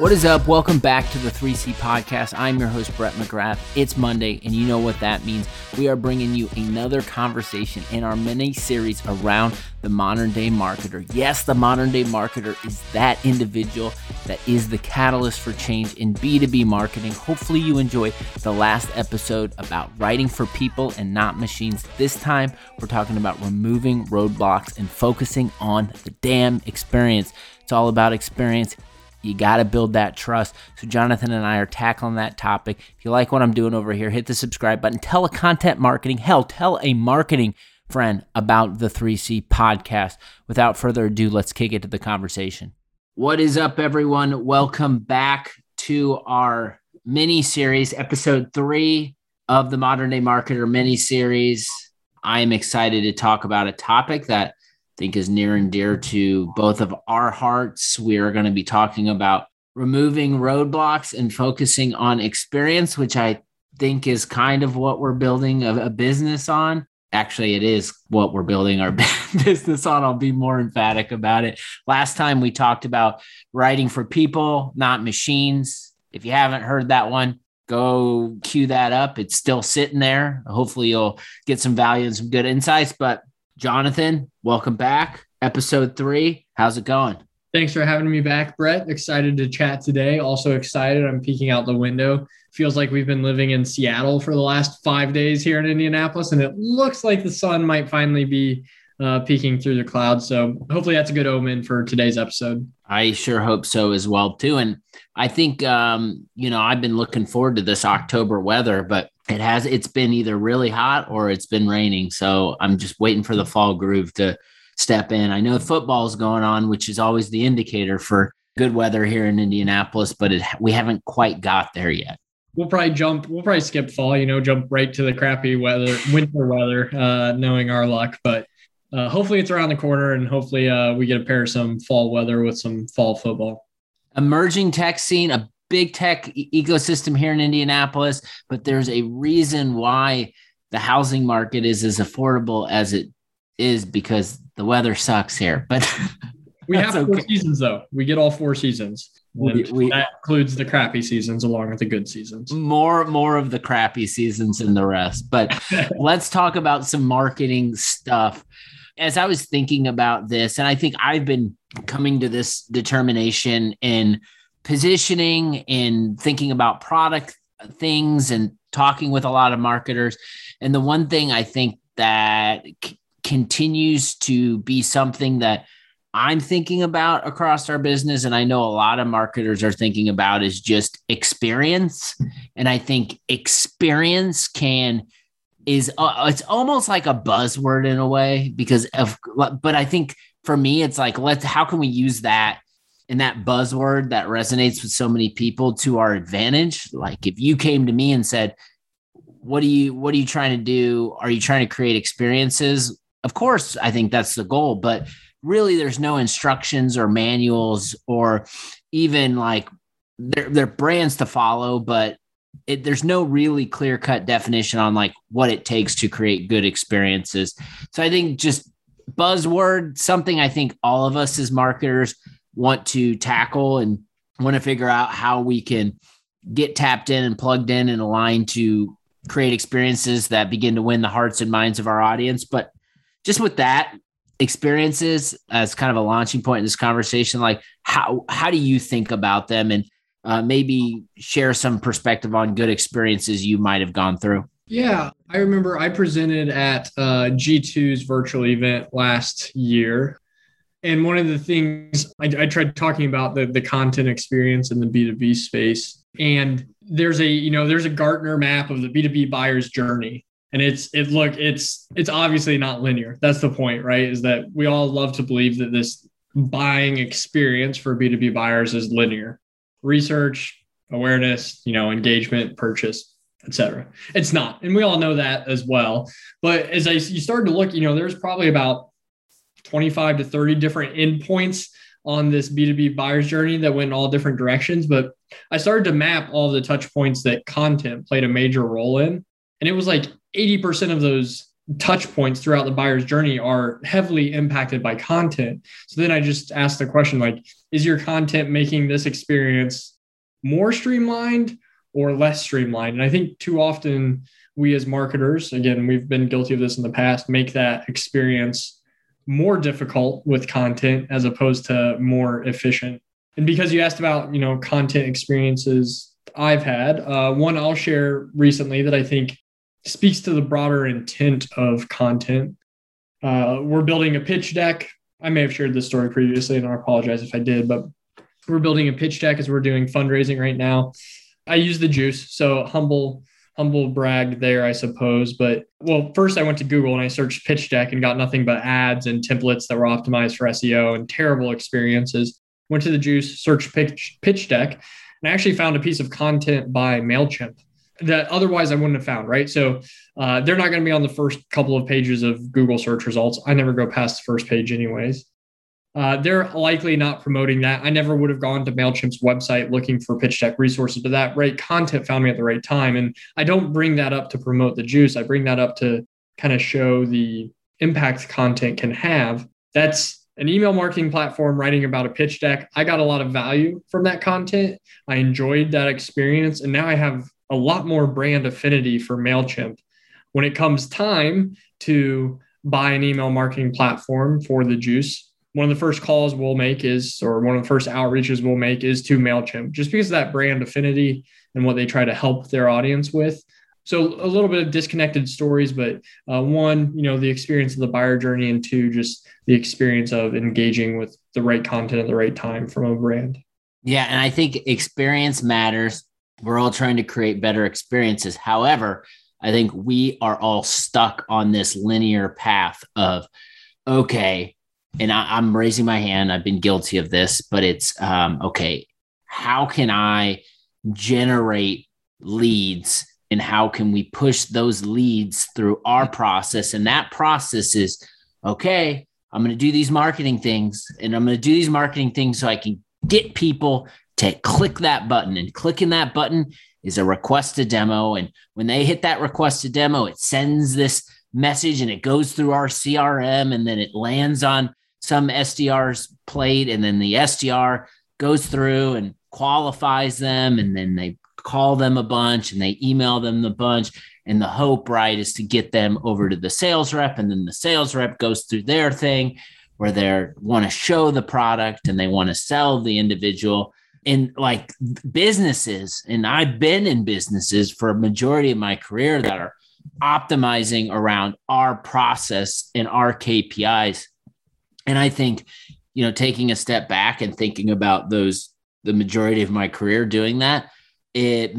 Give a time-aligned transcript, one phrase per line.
[0.00, 0.48] What is up?
[0.48, 2.32] Welcome back to the 3C podcast.
[2.34, 3.58] I'm your host, Brett McGrath.
[3.76, 5.46] It's Monday, and you know what that means.
[5.76, 11.04] We are bringing you another conversation in our mini series around the modern day marketer.
[11.12, 13.92] Yes, the modern day marketer is that individual
[14.24, 17.12] that is the catalyst for change in B2B marketing.
[17.12, 21.84] Hopefully, you enjoy the last episode about writing for people and not machines.
[21.98, 27.34] This time, we're talking about removing roadblocks and focusing on the damn experience.
[27.60, 28.76] It's all about experience.
[29.22, 30.54] You got to build that trust.
[30.76, 32.78] So, Jonathan and I are tackling that topic.
[32.98, 34.98] If you like what I'm doing over here, hit the subscribe button.
[34.98, 37.54] Tell a content marketing, hell, tell a marketing
[37.88, 40.16] friend about the 3C podcast.
[40.46, 42.72] Without further ado, let's kick it to the conversation.
[43.14, 44.44] What is up, everyone?
[44.44, 49.16] Welcome back to our mini series, episode three
[49.48, 51.68] of the Modern Day Marketer mini series.
[52.22, 54.54] I am excited to talk about a topic that
[55.00, 57.98] think is near and dear to both of our hearts.
[57.98, 63.40] We are going to be talking about removing roadblocks and focusing on experience, which I
[63.78, 66.86] think is kind of what we're building a, a business on.
[67.14, 68.92] Actually, it is what we're building our
[69.44, 70.04] business on.
[70.04, 71.58] I'll be more emphatic about it.
[71.86, 73.22] Last time we talked about
[73.54, 75.94] writing for people, not machines.
[76.12, 77.40] If you haven't heard that one,
[77.70, 79.18] go cue that up.
[79.18, 80.42] It's still sitting there.
[80.46, 82.92] Hopefully, you'll get some value and some good insights.
[82.92, 83.22] But
[83.60, 85.26] Jonathan, welcome back.
[85.42, 86.46] Episode three.
[86.54, 87.18] How's it going?
[87.52, 88.88] Thanks for having me back, Brett.
[88.88, 90.18] Excited to chat today.
[90.18, 91.04] Also excited.
[91.04, 92.26] I'm peeking out the window.
[92.54, 96.32] Feels like we've been living in Seattle for the last five days here in Indianapolis,
[96.32, 98.64] and it looks like the sun might finally be
[98.98, 100.26] uh, peeking through the clouds.
[100.26, 102.66] So hopefully that's a good omen for today's episode.
[102.86, 104.56] I sure hope so as well too.
[104.56, 104.78] And
[105.14, 109.40] I think um, you know I've been looking forward to this October weather, but it
[109.40, 112.10] has it's been either really hot or it's been raining.
[112.10, 114.36] So i'm just waiting for the fall groove to
[114.76, 115.30] step in.
[115.30, 119.38] I know football's going on which is always the indicator for good weather here in
[119.38, 122.18] indianapolis but it, we haven't quite got there yet.
[122.56, 125.96] We'll probably jump we'll probably skip fall you know jump right to the crappy weather
[126.12, 128.46] winter weather uh, knowing our luck but
[128.92, 131.78] uh, hopefully it's around the corner and hopefully uh, we get a pair of some
[131.80, 133.68] fall weather with some fall football.
[134.16, 138.20] Emerging tech scene a big tech ecosystem here in Indianapolis,
[138.50, 140.32] but there's a reason why
[140.70, 143.06] the housing market is as affordable as it
[143.56, 145.64] is because the weather sucks here.
[145.68, 145.88] But
[146.68, 147.26] we have four okay.
[147.26, 147.84] seasons though.
[147.92, 149.10] We get all four seasons.
[149.32, 152.52] We, we, that includes the crappy seasons along with the good seasons.
[152.52, 155.30] More more of the crappy seasons than the rest.
[155.30, 155.62] But
[155.98, 158.44] let's talk about some marketing stuff.
[158.98, 161.56] As I was thinking about this, and I think I've been
[161.86, 164.20] coming to this determination in
[164.62, 167.36] positioning and thinking about product
[167.72, 170.16] things and talking with a lot of marketers.
[170.60, 175.66] And the one thing I think that c- continues to be something that
[176.12, 180.08] I'm thinking about across our business, and I know a lot of marketers are thinking
[180.08, 182.16] about, is just experience.
[182.56, 185.06] And I think experience can
[185.66, 189.18] is uh, it's almost like a buzzword in a way because of
[189.62, 192.60] but I think for me it's like let's how can we use that
[193.10, 196.88] and that buzzword that resonates with so many people to our advantage.
[196.92, 198.54] Like if you came to me and said
[199.12, 201.16] what are you what are you trying to do?
[201.20, 202.98] Are you trying to create experiences?
[203.22, 205.06] Of course i think that's the goal but
[205.42, 208.46] really there's no instructions or manuals or
[208.92, 209.68] even like
[210.18, 212.16] they're, they're brands to follow but
[212.66, 216.64] it, there's no really clear cut definition on like what it takes to create good
[216.64, 217.54] experiences.
[217.92, 218.70] So i think just
[219.12, 222.14] buzzword something i think all of us as marketers
[222.54, 224.00] want to tackle and
[224.38, 225.98] want to figure out how we can
[226.52, 228.96] get tapped in and plugged in and aligned to
[229.28, 232.44] create experiences that begin to win the hearts and minds of our audience.
[232.44, 232.70] But
[233.24, 233.94] just with that,
[234.38, 238.80] experiences as kind of a launching point in this conversation, like how how do you
[238.80, 239.84] think about them and
[240.24, 244.44] uh, maybe share some perspective on good experiences you might have gone through?
[244.66, 250.20] Yeah, I remember I presented at uh, G2's virtual event last year
[250.82, 254.80] and one of the things I, I tried talking about the, the content experience in
[254.80, 256.04] the B2B space.
[256.18, 260.24] And there's a, you know, there's a Gartner map of the B2B buyer's journey.
[260.52, 263.18] And it's it look, it's it's obviously not linear.
[263.20, 264.02] That's the point, right?
[264.02, 268.90] Is that we all love to believe that this buying experience for B2B buyers is
[268.90, 269.38] linear.
[269.82, 273.14] Research, awareness, you know, engagement, purchase,
[273.46, 273.86] etc.
[274.12, 274.62] It's not.
[274.62, 276.10] And we all know that as well.
[276.42, 278.89] But as I you start to look, you know, there's probably about
[279.70, 281.68] 25 to 30 different endpoints
[282.04, 284.86] on this B2B buyer's journey that went in all different directions.
[284.86, 285.12] But
[285.50, 289.24] I started to map all the touch points that content played a major role in.
[289.60, 290.06] And it was like
[290.36, 291.46] 80% of those
[291.78, 295.64] touch points throughout the buyer's journey are heavily impacted by content.
[295.86, 299.96] So then I just asked the question like, is your content making this experience
[300.42, 301.58] more streamlined
[301.92, 302.94] or less streamlined?
[302.94, 304.24] And I think too often
[304.56, 308.79] we as marketers, again, we've been guilty of this in the past, make that experience
[309.30, 313.00] more difficult with content as opposed to more efficient.
[313.36, 318.28] And because you asked about, you know, content experiences I've had, uh, one I'll share
[318.34, 319.38] recently that I think
[319.86, 322.56] speaks to the broader intent of content.
[323.22, 324.90] Uh, we're building a pitch deck.
[325.22, 327.84] I may have shared this story previously, and I apologize if I did, but
[328.48, 330.92] we're building a pitch deck as we're doing fundraising right now.
[331.46, 333.22] I use the juice, so humble,
[333.56, 335.34] humble brag there, I suppose.
[335.34, 338.44] But well, first I went to Google and I searched pitch deck and got nothing
[338.44, 342.40] but ads and templates that were optimized for SEO and terrible experiences.
[342.68, 344.72] Went to the juice, searched pitch, pitch deck,
[345.22, 347.58] and I actually found a piece of content by Mailchimp
[348.00, 349.48] that otherwise I wouldn't have found, right?
[349.48, 349.82] So
[350.18, 353.06] uh, they're not going to be on the first couple of pages of Google search
[353.06, 353.40] results.
[353.46, 355.26] I never go past the first page, anyways.
[355.94, 357.82] Uh, they're likely not promoting that.
[357.82, 361.36] I never would have gone to MailChimp's website looking for pitch deck resources, but that
[361.36, 362.96] right content found me at the right time.
[362.96, 365.16] And I don't bring that up to promote the juice.
[365.16, 366.06] I bring that up to
[366.38, 367.50] kind of show the
[367.80, 369.48] impact content can have.
[369.74, 372.70] That's an email marketing platform writing about a pitch deck.
[372.76, 374.78] I got a lot of value from that content.
[375.08, 376.60] I enjoyed that experience.
[376.60, 379.78] And now I have a lot more brand affinity for MailChimp.
[380.32, 385.74] When it comes time to buy an email marketing platform for the juice, one of
[385.74, 389.02] the first calls we'll make is, or one of the first outreaches we'll make is
[389.02, 391.24] to MailChimp, just because of that brand affinity
[391.54, 393.42] and what they try to help their audience with.
[393.84, 396.00] So a little bit of disconnected stories, but
[396.30, 400.12] uh, one, you know, the experience of the buyer journey, and two, just the experience
[400.12, 403.38] of engaging with the right content at the right time from a brand.
[403.82, 406.04] Yeah, and I think experience matters
[406.42, 408.36] we're all trying to create better experiences.
[408.36, 409.04] However,
[409.42, 413.26] I think we are all stuck on this linear path of,
[413.86, 414.54] okay,
[414.98, 416.32] and I, am raising my hand.
[416.32, 418.86] I've been guilty of this, but it's um, okay.
[419.26, 420.42] How can I
[420.92, 421.86] generate
[422.20, 426.74] leads and how can we push those leads through our process?
[426.74, 428.02] And that process is
[428.44, 432.12] okay, I'm going to do these marketing things and I'm going to do these marketing
[432.12, 433.88] things so I can get people
[434.18, 436.52] to click that button and clicking that button
[436.82, 438.16] is a request to demo.
[438.16, 442.32] And when they hit that request to demo, it sends this message and it goes
[442.32, 446.68] through our CRM and then it lands on some SDR's plate.
[446.68, 447.86] And then the SDR
[448.18, 450.58] goes through and qualifies them.
[450.58, 453.90] And then they call them a bunch and they email them the bunch.
[454.26, 457.18] And the hope, right, is to get them over to the sales rep.
[457.18, 459.38] And then the sales rep goes through their thing
[459.80, 463.72] where they want to show the product and they want to sell the individual
[464.04, 464.72] in like
[465.10, 469.54] businesses and i've been in businesses for a majority of my career that are
[470.02, 474.04] optimizing around our process and our kpis
[474.90, 475.44] and i think
[475.94, 478.50] you know taking a step back and thinking about those
[478.84, 480.70] the majority of my career doing that
[481.14, 481.56] it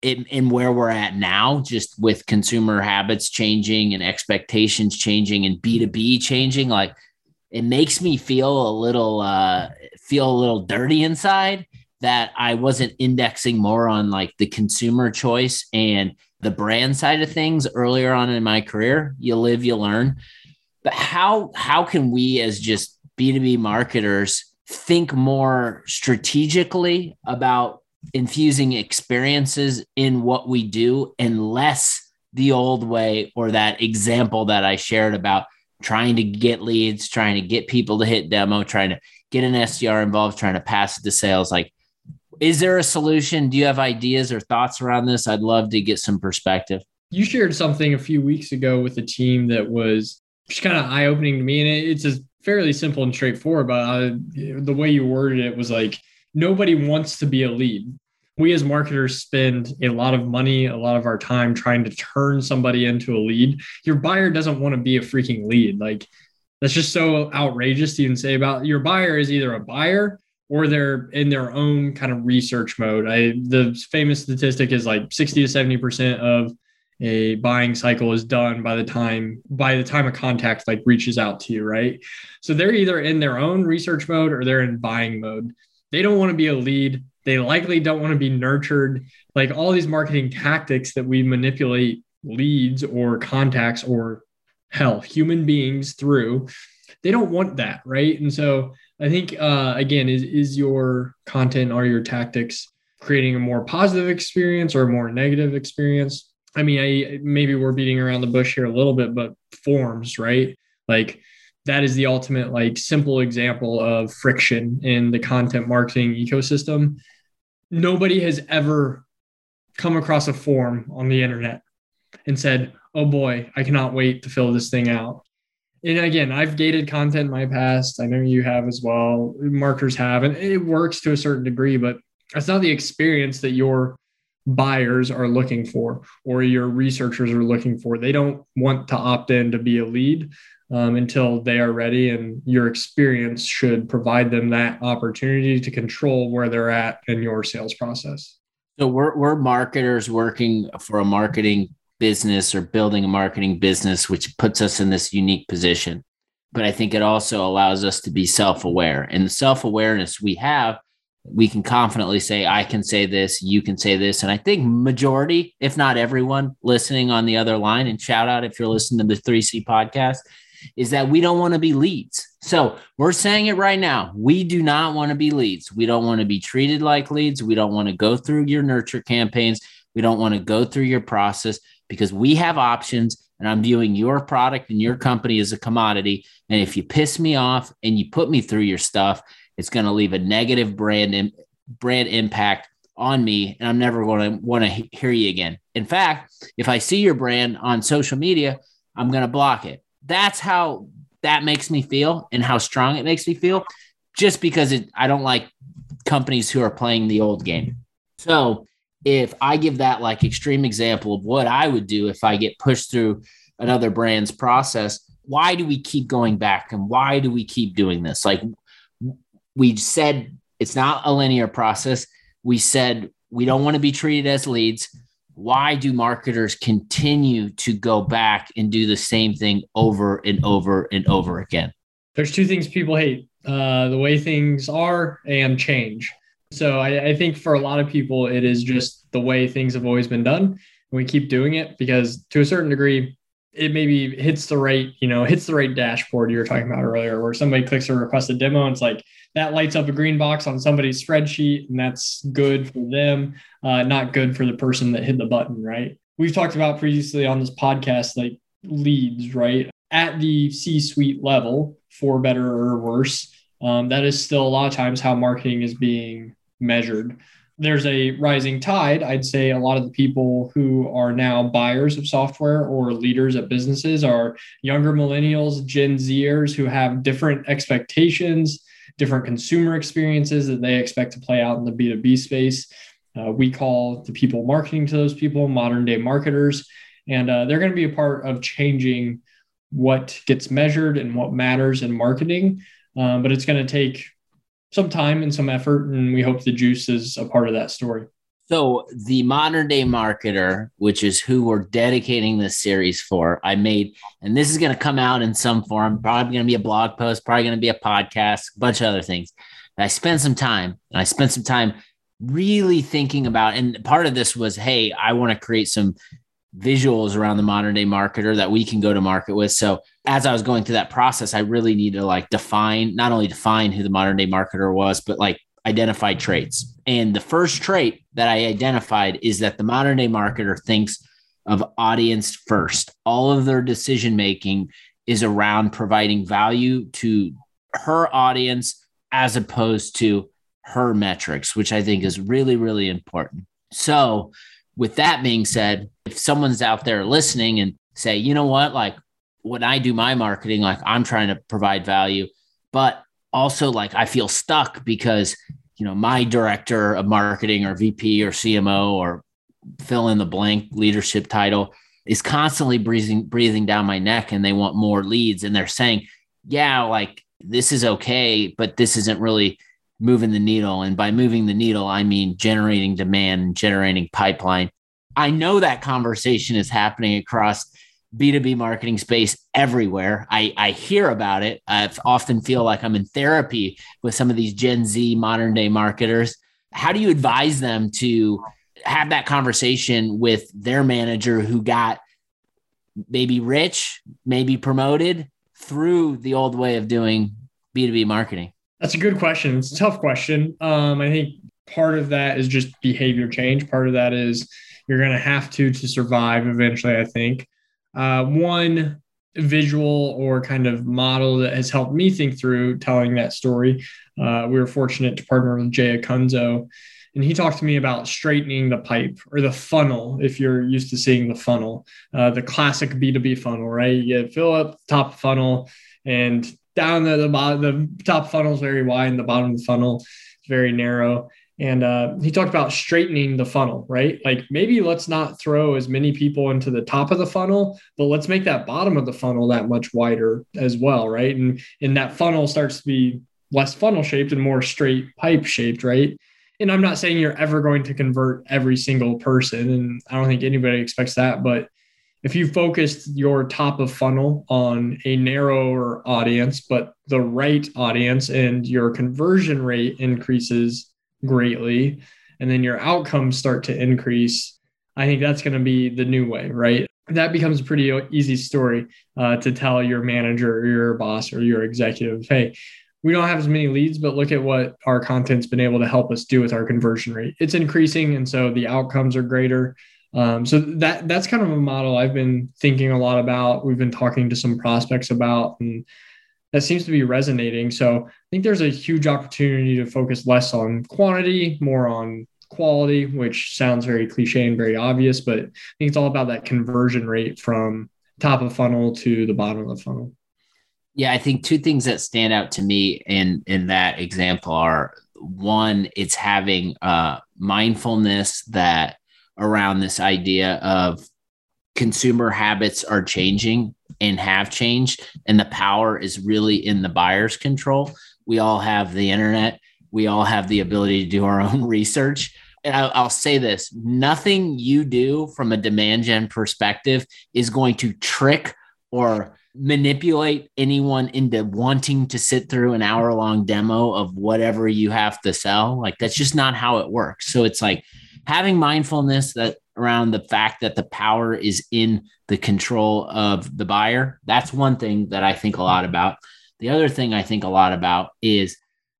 [0.00, 5.56] it and where we're at now just with consumer habits changing and expectations changing and
[5.56, 6.94] b2b changing like
[7.50, 9.68] it makes me feel a little uh
[9.98, 11.66] feel a little dirty inside
[12.00, 17.32] that I wasn't indexing more on like the consumer choice and the brand side of
[17.32, 19.16] things earlier on in my career.
[19.18, 20.16] You live, you learn.
[20.88, 27.80] But how how can we as just B2B marketers think more strategically about
[28.14, 34.64] infusing experiences in what we do and less the old way or that example that
[34.64, 35.44] I shared about
[35.82, 39.52] trying to get leads, trying to get people to hit demo, trying to get an
[39.52, 41.52] SDR involved, trying to pass it to sales.
[41.52, 41.70] Like,
[42.40, 43.50] is there a solution?
[43.50, 45.28] Do you have ideas or thoughts around this?
[45.28, 46.80] I'd love to get some perspective.
[47.10, 50.86] You shared something a few weeks ago with a team that was just kind of
[50.86, 51.60] eye opening to me.
[51.60, 55.70] And it's a fairly simple and straightforward, but uh, the way you worded it was
[55.70, 55.98] like,
[56.34, 57.92] nobody wants to be a lead.
[58.36, 61.90] We as marketers spend a lot of money, a lot of our time trying to
[61.90, 63.60] turn somebody into a lead.
[63.84, 65.80] Your buyer doesn't want to be a freaking lead.
[65.80, 66.06] Like,
[66.60, 70.66] that's just so outrageous to even say about your buyer is either a buyer or
[70.66, 73.06] they're in their own kind of research mode.
[73.06, 76.52] I the famous statistic is like 60 to 70% of
[77.00, 81.18] a buying cycle is done by the time by the time a contact like reaches
[81.18, 82.00] out to you, right?
[82.40, 85.52] So they're either in their own research mode or they're in buying mode.
[85.92, 87.04] They don't want to be a lead.
[87.24, 89.06] They likely don't want to be nurtured.
[89.34, 94.22] Like all these marketing tactics that we manipulate leads or contacts or
[94.70, 96.48] hell, human beings through,
[97.02, 98.18] they don't want that, right?
[98.20, 102.66] And so I think uh, again, is is your content or your tactics
[103.00, 106.32] creating a more positive experience or a more negative experience?
[106.58, 109.34] I mean, I maybe we're beating around the bush here a little bit, but
[109.64, 110.58] forms, right?
[110.88, 111.20] Like
[111.66, 116.96] that is the ultimate, like simple example of friction in the content marketing ecosystem.
[117.70, 119.04] Nobody has ever
[119.76, 121.62] come across a form on the internet
[122.26, 125.22] and said, oh boy, I cannot wait to fill this thing out.
[125.84, 128.00] And again, I've gated content in my past.
[128.00, 129.36] I know you have as well.
[129.38, 131.98] Marketers have, and it works to a certain degree, but
[132.34, 133.96] that's not the experience that your
[134.48, 137.98] buyers are looking for or your researchers are looking for.
[137.98, 140.32] They don't want to opt in to be a lead
[140.72, 146.30] um, until they are ready, and your experience should provide them that opportunity to control
[146.30, 148.38] where they're at in your sales process.
[148.78, 154.36] So we're, we're marketers working for a marketing business or building a marketing business, which
[154.38, 156.04] puts us in this unique position.
[156.52, 159.02] But I think it also allows us to be self aware.
[159.02, 160.78] And the self awareness we have,
[161.32, 164.22] we can confidently say, I can say this, you can say this.
[164.22, 168.44] And I think majority, if not everyone listening on the other line, and shout out
[168.44, 170.18] if you're listening to the 3C podcast,
[170.76, 172.26] is that we don't want to be leads.
[172.42, 174.12] So we're saying it right now.
[174.14, 175.72] We do not want to be leads.
[175.72, 177.42] We don't want to be treated like leads.
[177.42, 179.60] We don't want to go through your nurture campaigns.
[179.94, 183.94] We don't want to go through your process because we have options and I'm viewing
[183.94, 186.24] your product and your company as a commodity.
[186.48, 189.22] And if you piss me off and you put me through your stuff,
[189.58, 191.32] it's going to leave a negative brand in,
[191.68, 195.58] brand impact on me and I'm never going to want to hear you again.
[195.74, 198.58] In fact, if I see your brand on social media,
[198.96, 199.82] I'm going to block it.
[200.06, 200.88] That's how
[201.22, 203.64] that makes me feel and how strong it makes me feel
[204.16, 205.48] just because it, I don't like
[206.06, 207.76] companies who are playing the old game.
[208.18, 208.66] So
[209.04, 212.58] if I give that like extreme example of what I would do if I get
[212.58, 213.22] pushed through
[213.58, 218.02] another brand's process, why do we keep going back and why do we keep doing
[218.02, 218.24] this?
[218.24, 218.42] Like
[219.58, 222.06] we said, it's not a linear process.
[222.44, 224.88] We said we don't want to be treated as leads.
[225.34, 230.88] Why do marketers continue to go back and do the same thing over and over
[230.92, 231.72] and over again?
[232.14, 236.12] There's two things people hate uh, the way things are and change.
[236.52, 239.74] So I, I, think for a lot of people, it is just the way things
[239.74, 240.44] have always been done.
[240.44, 240.58] And
[240.92, 243.18] we keep doing it because to a certain degree,
[243.52, 246.84] it maybe hits the right, you know, hits the right dashboard you were talking about
[246.84, 249.04] earlier, where somebody clicks a request a demo and it's like
[249.34, 253.82] that lights up a green box on somebody's spreadsheet, and that's good for them, uh,
[253.82, 255.98] not good for the person that hit the button, right?
[256.16, 259.70] We've talked about previously on this podcast, like leads, right?
[259.90, 264.66] At the C suite level, for better or worse, um, that is still a lot
[264.66, 267.18] of times how marketing is being measured.
[267.58, 269.02] There's a rising tide.
[269.02, 273.34] I'd say a lot of the people who are now buyers of software or leaders
[273.34, 278.64] at businesses are younger millennials, Gen Zers who have different expectations,
[278.98, 282.70] different consumer experiences that they expect to play out in the B2B space.
[283.18, 286.68] Uh, we call the people marketing to those people modern day marketers.
[287.08, 289.22] And uh, they're going to be a part of changing
[289.70, 292.62] what gets measured and what matters in marketing.
[292.96, 294.04] Um, but it's going to take
[294.72, 297.70] some time and some effort, and we hope the juice is a part of that
[297.70, 298.06] story.
[298.50, 303.94] So, the modern day marketer, which is who we're dedicating this series for, I made,
[304.22, 306.58] and this is going to come out in some form, probably going to be a
[306.58, 309.34] blog post, probably going to be a podcast, a bunch of other things.
[309.76, 311.74] And I spent some time, and I spent some time
[312.20, 315.96] really thinking about, and part of this was, hey, I want to create some
[316.56, 319.52] visuals around the modern day marketer that we can go to market with.
[319.52, 323.12] So as I was going through that process, I really needed to like define, not
[323.12, 325.38] only define who the modern day marketer was, but like
[325.68, 326.74] identify traits.
[326.86, 331.02] And the first trait that I identified is that the modern day marketer thinks
[331.46, 332.90] of audience first.
[333.04, 334.70] All of their decision making
[335.06, 337.32] is around providing value to
[337.74, 340.30] her audience as opposed to
[340.62, 343.46] her metrics, which I think is really, really important.
[343.72, 344.32] So,
[344.76, 348.94] with that being said, if someone's out there listening and say, you know what, like
[349.42, 352.28] when I do my marketing, like I'm trying to provide value,
[352.72, 355.36] but also like I feel stuck because,
[355.78, 359.22] you know, my director of marketing or VP or CMO or
[359.80, 364.52] fill in the blank leadership title is constantly breathing breathing down my neck and they
[364.52, 366.06] want more leads and they're saying,
[366.46, 369.58] yeah, like this is okay, but this isn't really
[370.00, 370.82] moving the needle.
[370.82, 374.70] And by moving the needle, I mean generating demand, generating pipeline.
[375.16, 377.66] I know that conversation is happening across
[378.16, 380.26] B2B marketing space everywhere.
[380.30, 381.62] I, I hear about it.
[381.66, 385.68] I often feel like I'm in therapy with some of these Gen Z modern day
[385.68, 386.36] marketers.
[386.72, 388.42] How do you advise them to
[388.84, 392.00] have that conversation with their manager who got
[393.08, 397.36] maybe rich, maybe promoted through the old way of doing
[397.76, 398.52] B2B marketing?
[398.80, 399.58] That's a good question.
[399.58, 400.56] It's a tough question.
[400.60, 401.34] Um, I think
[401.66, 403.68] part of that is just behavior change.
[403.70, 404.48] Part of that is
[404.86, 406.96] you're going to have to to survive eventually.
[406.96, 407.46] I think
[407.98, 409.02] uh, one
[409.36, 413.84] visual or kind of model that has helped me think through telling that story.
[414.20, 416.68] Uh, we were fortunate to partner with Jay Acunzo,
[417.14, 420.18] and he talked to me about straightening the pipe or the funnel.
[420.22, 423.96] If you're used to seeing the funnel, uh, the classic B2B funnel, right?
[423.96, 425.68] You fill up top funnel
[426.04, 429.58] and down the, the bottom, the top funnel is very wide and the bottom of
[429.58, 430.06] the funnel is
[430.48, 431.28] very narrow.
[431.60, 434.20] And uh, he talked about straightening the funnel, right?
[434.24, 438.04] Like maybe let's not throw as many people into the top of the funnel, but
[438.04, 441.34] let's make that bottom of the funnel that much wider as well, right?
[441.34, 445.82] And and that funnel starts to be less funnel shaped and more straight pipe shaped,
[445.82, 446.16] right?
[446.60, 450.26] And I'm not saying you're ever going to convert every single person, and I don't
[450.26, 451.68] think anybody expects that, but
[452.24, 458.28] if you focused your top of funnel on a narrower audience, but the right audience,
[458.28, 460.87] and your conversion rate increases
[461.24, 462.00] greatly,
[462.40, 464.58] and then your outcomes start to increase,
[464.96, 466.86] I think that's going to be the new way, right?
[467.08, 471.42] That becomes a pretty easy story uh, to tell your manager or your boss or
[471.42, 472.54] your executive, hey,
[473.02, 475.86] we don't have as many leads, but look at what our content's been able to
[475.86, 477.34] help us do with our conversion rate.
[477.38, 479.76] It's increasing, and so the outcomes are greater.
[480.14, 483.64] Um, so that that's kind of a model I've been thinking a lot about.
[483.64, 485.84] We've been talking to some prospects about, and
[486.52, 487.70] that seems to be resonating.
[487.70, 493.06] So I think there's a huge opportunity to focus less on quantity, more on quality,
[493.06, 497.06] which sounds very cliche and very obvious, but I think it's all about that conversion
[497.06, 497.90] rate from
[498.20, 500.12] top of funnel to the bottom of the funnel.
[500.94, 504.94] Yeah, I think two things that stand out to me in in that example are
[505.14, 508.96] one, it's having uh, mindfulness that
[509.38, 511.06] around this idea of
[511.76, 517.36] consumer habits are changing and have changed, and the power is really in the buyer's
[517.36, 517.90] control.
[518.26, 522.34] We all have the internet, we all have the ability to do our own research.
[522.64, 527.92] And I'll, say this nothing you do from a demand gen perspective is going to
[527.92, 528.54] trick
[528.90, 534.90] or manipulate anyone into wanting to sit through an hour long demo of whatever you
[534.90, 535.80] have to sell.
[535.80, 537.32] Like that's just not how it works.
[537.32, 537.84] So it's like
[538.26, 543.64] having mindfulness that around the fact that the power is in the control of the
[543.64, 544.20] buyer.
[544.26, 546.16] That's one thing that I think a lot about.
[546.60, 548.56] The other thing I think a lot about is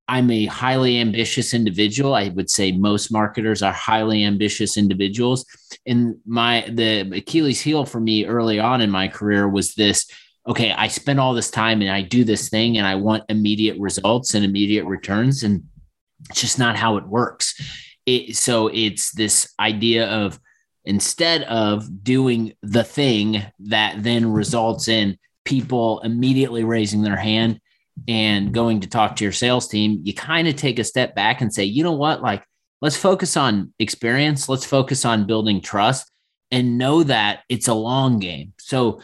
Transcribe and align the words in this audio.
I'm 0.06 0.30
a 0.30 0.46
highly 0.46 0.98
ambitious 0.98 1.52
individual. 1.52 2.14
I 2.14 2.28
would 2.28 2.48
say 2.48 2.72
most 2.72 3.12
marketers 3.12 3.62
are 3.62 3.72
highly 3.72 4.24
ambitious 4.24 4.78
individuals. 4.78 5.44
And 5.86 6.16
my 6.24 6.66
the 6.72 7.00
Achilles 7.14 7.60
heel 7.60 7.84
for 7.84 8.00
me 8.00 8.24
early 8.24 8.58
on 8.58 8.80
in 8.80 8.90
my 8.90 9.08
career 9.08 9.48
was 9.48 9.74
this 9.74 10.10
okay, 10.48 10.72
I 10.72 10.88
spend 10.88 11.20
all 11.20 11.34
this 11.34 11.50
time 11.50 11.82
and 11.82 11.90
I 11.90 12.00
do 12.00 12.24
this 12.24 12.48
thing 12.48 12.78
and 12.78 12.86
I 12.86 12.94
want 12.94 13.24
immediate 13.28 13.78
results 13.78 14.32
and 14.32 14.46
immediate 14.46 14.86
returns. 14.86 15.42
And 15.42 15.64
it's 16.30 16.40
just 16.40 16.58
not 16.58 16.74
how 16.74 16.96
it 16.96 17.06
works. 17.06 17.54
It, 18.06 18.34
so 18.34 18.68
it's 18.68 19.12
this 19.12 19.52
idea 19.60 20.08
of 20.08 20.40
instead 20.84 21.42
of 21.44 22.02
doing 22.02 22.54
the 22.62 22.84
thing 22.84 23.42
that 23.60 24.02
then 24.02 24.32
results 24.32 24.88
in 24.88 25.18
people 25.44 26.00
immediately 26.00 26.64
raising 26.64 27.02
their 27.02 27.16
hand 27.16 27.60
and 28.06 28.52
going 28.52 28.80
to 28.80 28.88
talk 28.88 29.16
to 29.16 29.24
your 29.24 29.32
sales 29.32 29.68
team, 29.68 30.00
you 30.04 30.14
kind 30.14 30.48
of 30.48 30.56
take 30.56 30.78
a 30.78 30.84
step 30.84 31.14
back 31.14 31.40
and 31.40 31.52
say, 31.52 31.64
you 31.64 31.82
know 31.82 31.92
what, 31.92 32.22
like, 32.22 32.44
let's 32.80 32.96
focus 32.96 33.36
on 33.36 33.72
experience, 33.78 34.48
let's 34.48 34.64
focus 34.66 35.04
on 35.04 35.26
building 35.26 35.60
trust 35.60 36.10
and 36.50 36.78
know 36.78 37.02
that 37.02 37.40
it's 37.48 37.68
a 37.68 37.74
long 37.74 38.18
game. 38.18 38.52
So 38.58 39.00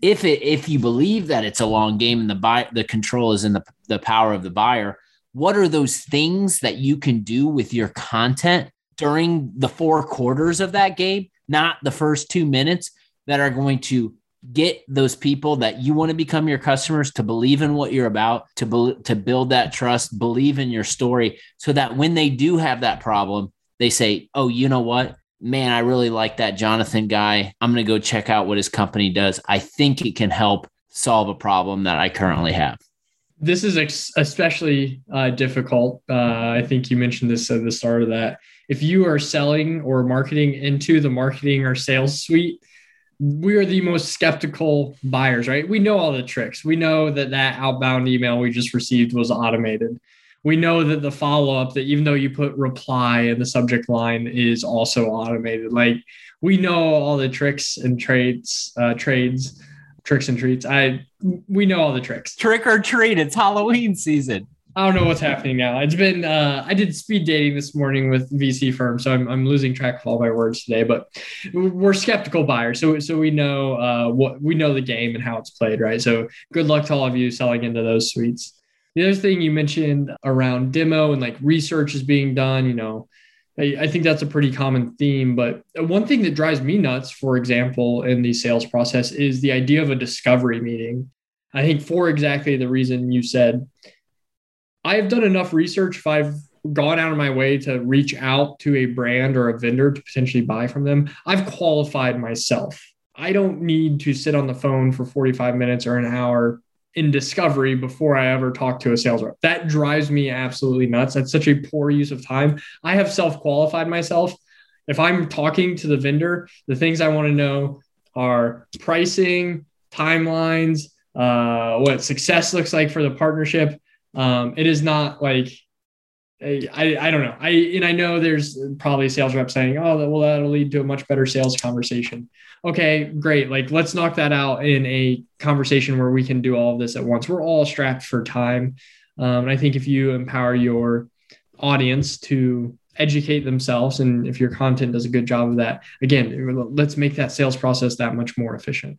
if 0.00 0.24
it 0.24 0.42
if 0.42 0.68
you 0.68 0.78
believe 0.78 1.28
that 1.28 1.44
it's 1.44 1.60
a 1.60 1.66
long 1.66 1.98
game 1.98 2.20
and 2.20 2.30
the 2.30 2.34
buy 2.34 2.68
the 2.72 2.84
control 2.84 3.32
is 3.32 3.44
in 3.44 3.52
the, 3.52 3.64
the 3.88 3.98
power 3.98 4.32
of 4.32 4.42
the 4.42 4.50
buyer, 4.50 4.98
what 5.32 5.56
are 5.56 5.68
those 5.68 5.98
things 5.98 6.60
that 6.60 6.76
you 6.76 6.96
can 6.96 7.20
do 7.20 7.46
with 7.48 7.74
your 7.74 7.88
content 7.88 8.70
during 9.02 9.52
the 9.56 9.68
four 9.68 10.02
quarters 10.02 10.60
of 10.60 10.72
that 10.72 10.96
game, 10.96 11.28
not 11.48 11.76
the 11.82 11.90
first 11.90 12.30
two 12.30 12.46
minutes, 12.46 12.90
that 13.26 13.40
are 13.40 13.50
going 13.50 13.78
to 13.78 14.14
get 14.52 14.82
those 14.88 15.14
people 15.14 15.56
that 15.56 15.78
you 15.78 15.94
want 15.94 16.10
to 16.10 16.16
become 16.16 16.48
your 16.48 16.58
customers 16.58 17.12
to 17.12 17.22
believe 17.22 17.62
in 17.62 17.74
what 17.74 17.92
you're 17.92 18.06
about, 18.06 18.46
to, 18.56 18.66
be, 18.66 18.96
to 19.04 19.14
build 19.14 19.50
that 19.50 19.72
trust, 19.72 20.18
believe 20.18 20.58
in 20.58 20.70
your 20.70 20.84
story, 20.84 21.38
so 21.58 21.72
that 21.72 21.96
when 21.96 22.14
they 22.14 22.28
do 22.28 22.56
have 22.56 22.80
that 22.80 23.00
problem, 23.00 23.52
they 23.78 23.90
say, 23.90 24.28
Oh, 24.34 24.48
you 24.48 24.68
know 24.68 24.80
what? 24.80 25.16
Man, 25.40 25.72
I 25.72 25.80
really 25.80 26.10
like 26.10 26.36
that 26.36 26.52
Jonathan 26.52 27.08
guy. 27.08 27.52
I'm 27.60 27.72
going 27.72 27.84
to 27.84 27.88
go 27.88 27.98
check 27.98 28.30
out 28.30 28.46
what 28.46 28.56
his 28.56 28.68
company 28.68 29.10
does. 29.10 29.40
I 29.48 29.58
think 29.58 30.04
it 30.04 30.16
can 30.16 30.30
help 30.30 30.68
solve 30.88 31.28
a 31.28 31.34
problem 31.34 31.84
that 31.84 31.98
I 31.98 32.08
currently 32.08 32.52
have 32.52 32.78
this 33.42 33.64
is 33.64 33.76
especially 34.16 35.02
uh, 35.12 35.30
difficult. 35.30 36.00
Uh, 36.08 36.50
I 36.50 36.64
think 36.66 36.90
you 36.90 36.96
mentioned 36.96 37.28
this 37.28 37.50
at 37.50 37.64
the 37.64 37.72
start 37.72 38.04
of 38.04 38.08
that. 38.10 38.38
If 38.72 38.82
you 38.82 39.06
are 39.06 39.18
selling 39.18 39.82
or 39.82 40.02
marketing 40.02 40.54
into 40.54 40.98
the 40.98 41.10
marketing 41.10 41.66
or 41.66 41.74
sales 41.74 42.22
suite, 42.22 42.58
we 43.20 43.54
are 43.56 43.66
the 43.66 43.82
most 43.82 44.08
skeptical 44.08 44.96
buyers, 45.04 45.46
right? 45.46 45.68
We 45.68 45.78
know 45.78 45.98
all 45.98 46.10
the 46.12 46.22
tricks. 46.22 46.64
We 46.64 46.74
know 46.74 47.10
that 47.10 47.32
that 47.32 47.58
outbound 47.58 48.08
email 48.08 48.38
we 48.38 48.50
just 48.50 48.72
received 48.72 49.12
was 49.12 49.30
automated. 49.30 50.00
We 50.42 50.56
know 50.56 50.82
that 50.84 51.02
the 51.02 51.12
follow 51.12 51.54
up, 51.54 51.74
that 51.74 51.82
even 51.82 52.04
though 52.04 52.14
you 52.14 52.30
put 52.30 52.54
reply 52.56 53.20
in 53.32 53.38
the 53.38 53.44
subject 53.44 53.90
line, 53.90 54.26
is 54.26 54.64
also 54.64 55.08
automated. 55.08 55.74
Like 55.74 55.98
we 56.40 56.56
know 56.56 56.94
all 56.94 57.18
the 57.18 57.28
tricks 57.28 57.76
and 57.76 58.00
trades, 58.00 58.72
uh, 58.78 58.94
trades 58.94 59.62
tricks 60.02 60.30
and 60.30 60.38
treats. 60.38 60.64
I 60.64 61.06
we 61.46 61.66
know 61.66 61.82
all 61.82 61.92
the 61.92 62.00
tricks. 62.00 62.34
Trick 62.36 62.66
or 62.66 62.78
treat. 62.78 63.18
It's 63.18 63.34
Halloween 63.34 63.94
season. 63.94 64.46
I 64.74 64.86
don't 64.86 64.94
know 64.94 65.06
what's 65.06 65.20
happening 65.20 65.58
now. 65.58 65.80
It's 65.80 65.94
been 65.94 66.24
uh, 66.24 66.64
I 66.66 66.72
did 66.72 66.96
speed 66.96 67.26
dating 67.26 67.54
this 67.54 67.74
morning 67.74 68.08
with 68.08 68.30
VC 68.30 68.74
firm, 68.74 68.98
so 68.98 69.12
I'm, 69.12 69.28
I'm 69.28 69.46
losing 69.46 69.74
track 69.74 70.00
of 70.00 70.06
all 70.06 70.18
my 70.18 70.30
words 70.30 70.64
today. 70.64 70.82
But 70.82 71.08
we're 71.52 71.92
skeptical 71.92 72.44
buyers, 72.44 72.80
so 72.80 72.98
so 72.98 73.18
we 73.18 73.30
know 73.30 73.74
uh, 73.74 74.08
what 74.08 74.40
we 74.40 74.54
know 74.54 74.72
the 74.72 74.80
game 74.80 75.14
and 75.14 75.22
how 75.22 75.36
it's 75.36 75.50
played, 75.50 75.80
right? 75.80 76.00
So 76.00 76.28
good 76.52 76.66
luck 76.66 76.86
to 76.86 76.94
all 76.94 77.06
of 77.06 77.16
you 77.16 77.30
selling 77.30 77.64
into 77.64 77.82
those 77.82 78.12
suites. 78.12 78.58
The 78.94 79.04
other 79.04 79.14
thing 79.14 79.42
you 79.42 79.50
mentioned 79.50 80.10
around 80.24 80.72
demo 80.72 81.12
and 81.12 81.20
like 81.20 81.36
research 81.42 81.94
is 81.94 82.02
being 82.02 82.34
done, 82.34 82.64
you 82.66 82.74
know, 82.74 83.08
I, 83.58 83.76
I 83.80 83.86
think 83.88 84.04
that's 84.04 84.22
a 84.22 84.26
pretty 84.26 84.52
common 84.52 84.94
theme. 84.96 85.36
But 85.36 85.64
one 85.76 86.06
thing 86.06 86.22
that 86.22 86.34
drives 86.34 86.62
me 86.62 86.78
nuts, 86.78 87.10
for 87.10 87.36
example, 87.36 88.04
in 88.04 88.22
the 88.22 88.32
sales 88.32 88.64
process 88.64 89.12
is 89.12 89.40
the 89.40 89.52
idea 89.52 89.82
of 89.82 89.90
a 89.90 89.94
discovery 89.94 90.60
meeting. 90.60 91.10
I 91.54 91.62
think 91.62 91.82
for 91.82 92.08
exactly 92.08 92.56
the 92.56 92.68
reason 92.68 93.12
you 93.12 93.22
said, 93.22 93.66
I've 94.84 95.08
done 95.08 95.24
enough 95.24 95.52
research 95.52 95.98
if 95.98 96.06
I've 96.06 96.34
gone 96.72 96.98
out 96.98 97.10
of 97.10 97.18
my 97.18 97.30
way 97.30 97.58
to 97.58 97.80
reach 97.80 98.14
out 98.14 98.58
to 98.60 98.76
a 98.76 98.86
brand 98.86 99.36
or 99.36 99.48
a 99.48 99.58
vendor 99.58 99.92
to 99.92 100.02
potentially 100.02 100.44
buy 100.44 100.66
from 100.66 100.84
them. 100.84 101.10
I've 101.26 101.46
qualified 101.46 102.20
myself. 102.20 102.80
I 103.14 103.32
don't 103.32 103.62
need 103.62 104.00
to 104.00 104.14
sit 104.14 104.34
on 104.34 104.46
the 104.46 104.54
phone 104.54 104.92
for 104.92 105.04
45 105.04 105.56
minutes 105.56 105.86
or 105.86 105.96
an 105.98 106.06
hour 106.06 106.60
in 106.94 107.10
discovery 107.10 107.74
before 107.74 108.16
I 108.16 108.28
ever 108.28 108.50
talk 108.50 108.80
to 108.80 108.92
a 108.92 108.96
sales 108.96 109.22
rep. 109.22 109.36
That 109.42 109.68
drives 109.68 110.10
me 110.10 110.30
absolutely 110.30 110.86
nuts. 110.86 111.14
That's 111.14 111.32
such 111.32 111.48
a 111.48 111.60
poor 111.60 111.90
use 111.90 112.10
of 112.10 112.26
time. 112.26 112.60
I 112.84 112.94
have 112.94 113.12
self 113.12 113.40
qualified 113.40 113.88
myself. 113.88 114.34
If 114.88 114.98
I'm 114.98 115.28
talking 115.28 115.76
to 115.76 115.86
the 115.86 115.96
vendor, 115.96 116.48
the 116.66 116.76
things 116.76 117.00
I 117.00 117.08
want 117.08 117.28
to 117.28 117.34
know 117.34 117.80
are 118.14 118.68
pricing, 118.80 119.64
timelines, 119.90 120.88
uh, 121.14 121.78
what 121.78 122.02
success 122.02 122.52
looks 122.52 122.72
like 122.72 122.90
for 122.90 123.02
the 123.02 123.10
partnership. 123.10 123.80
Um, 124.14 124.54
it 124.56 124.66
is 124.66 124.82
not 124.82 125.22
like 125.22 125.48
I, 126.42 126.96
I 127.00 127.10
don't 127.10 127.22
know. 127.22 127.36
I 127.38 127.50
and 127.50 127.84
I 127.84 127.92
know 127.92 128.18
there's 128.18 128.58
probably 128.78 129.08
sales 129.08 129.34
rep 129.34 129.50
saying, 129.50 129.78
"Oh, 129.78 130.08
well, 130.08 130.20
that'll 130.20 130.50
lead 130.50 130.72
to 130.72 130.80
a 130.80 130.84
much 130.84 131.06
better 131.06 131.24
sales 131.24 131.56
conversation." 131.56 132.28
Okay, 132.64 133.04
great. 133.04 133.50
Like, 133.50 133.70
let's 133.70 133.94
knock 133.94 134.16
that 134.16 134.32
out 134.32 134.64
in 134.64 134.84
a 134.86 135.22
conversation 135.38 135.98
where 135.98 136.10
we 136.10 136.24
can 136.24 136.42
do 136.42 136.56
all 136.56 136.74
of 136.74 136.80
this 136.80 136.96
at 136.96 137.04
once. 137.04 137.28
We're 137.28 137.42
all 137.42 137.64
strapped 137.64 138.02
for 138.02 138.24
time, 138.24 138.76
um, 139.18 139.44
and 139.44 139.50
I 139.50 139.56
think 139.56 139.76
if 139.76 139.86
you 139.86 140.10
empower 140.10 140.54
your 140.54 141.08
audience 141.58 142.18
to 142.18 142.76
educate 142.96 143.40
themselves, 143.40 144.00
and 144.00 144.26
if 144.26 144.40
your 144.40 144.50
content 144.50 144.92
does 144.92 145.04
a 145.04 145.10
good 145.10 145.26
job 145.26 145.50
of 145.50 145.56
that, 145.56 145.84
again, 146.02 146.74
let's 146.74 146.96
make 146.96 147.14
that 147.16 147.30
sales 147.30 147.56
process 147.56 147.96
that 147.96 148.16
much 148.16 148.36
more 148.36 148.56
efficient. 148.56 148.98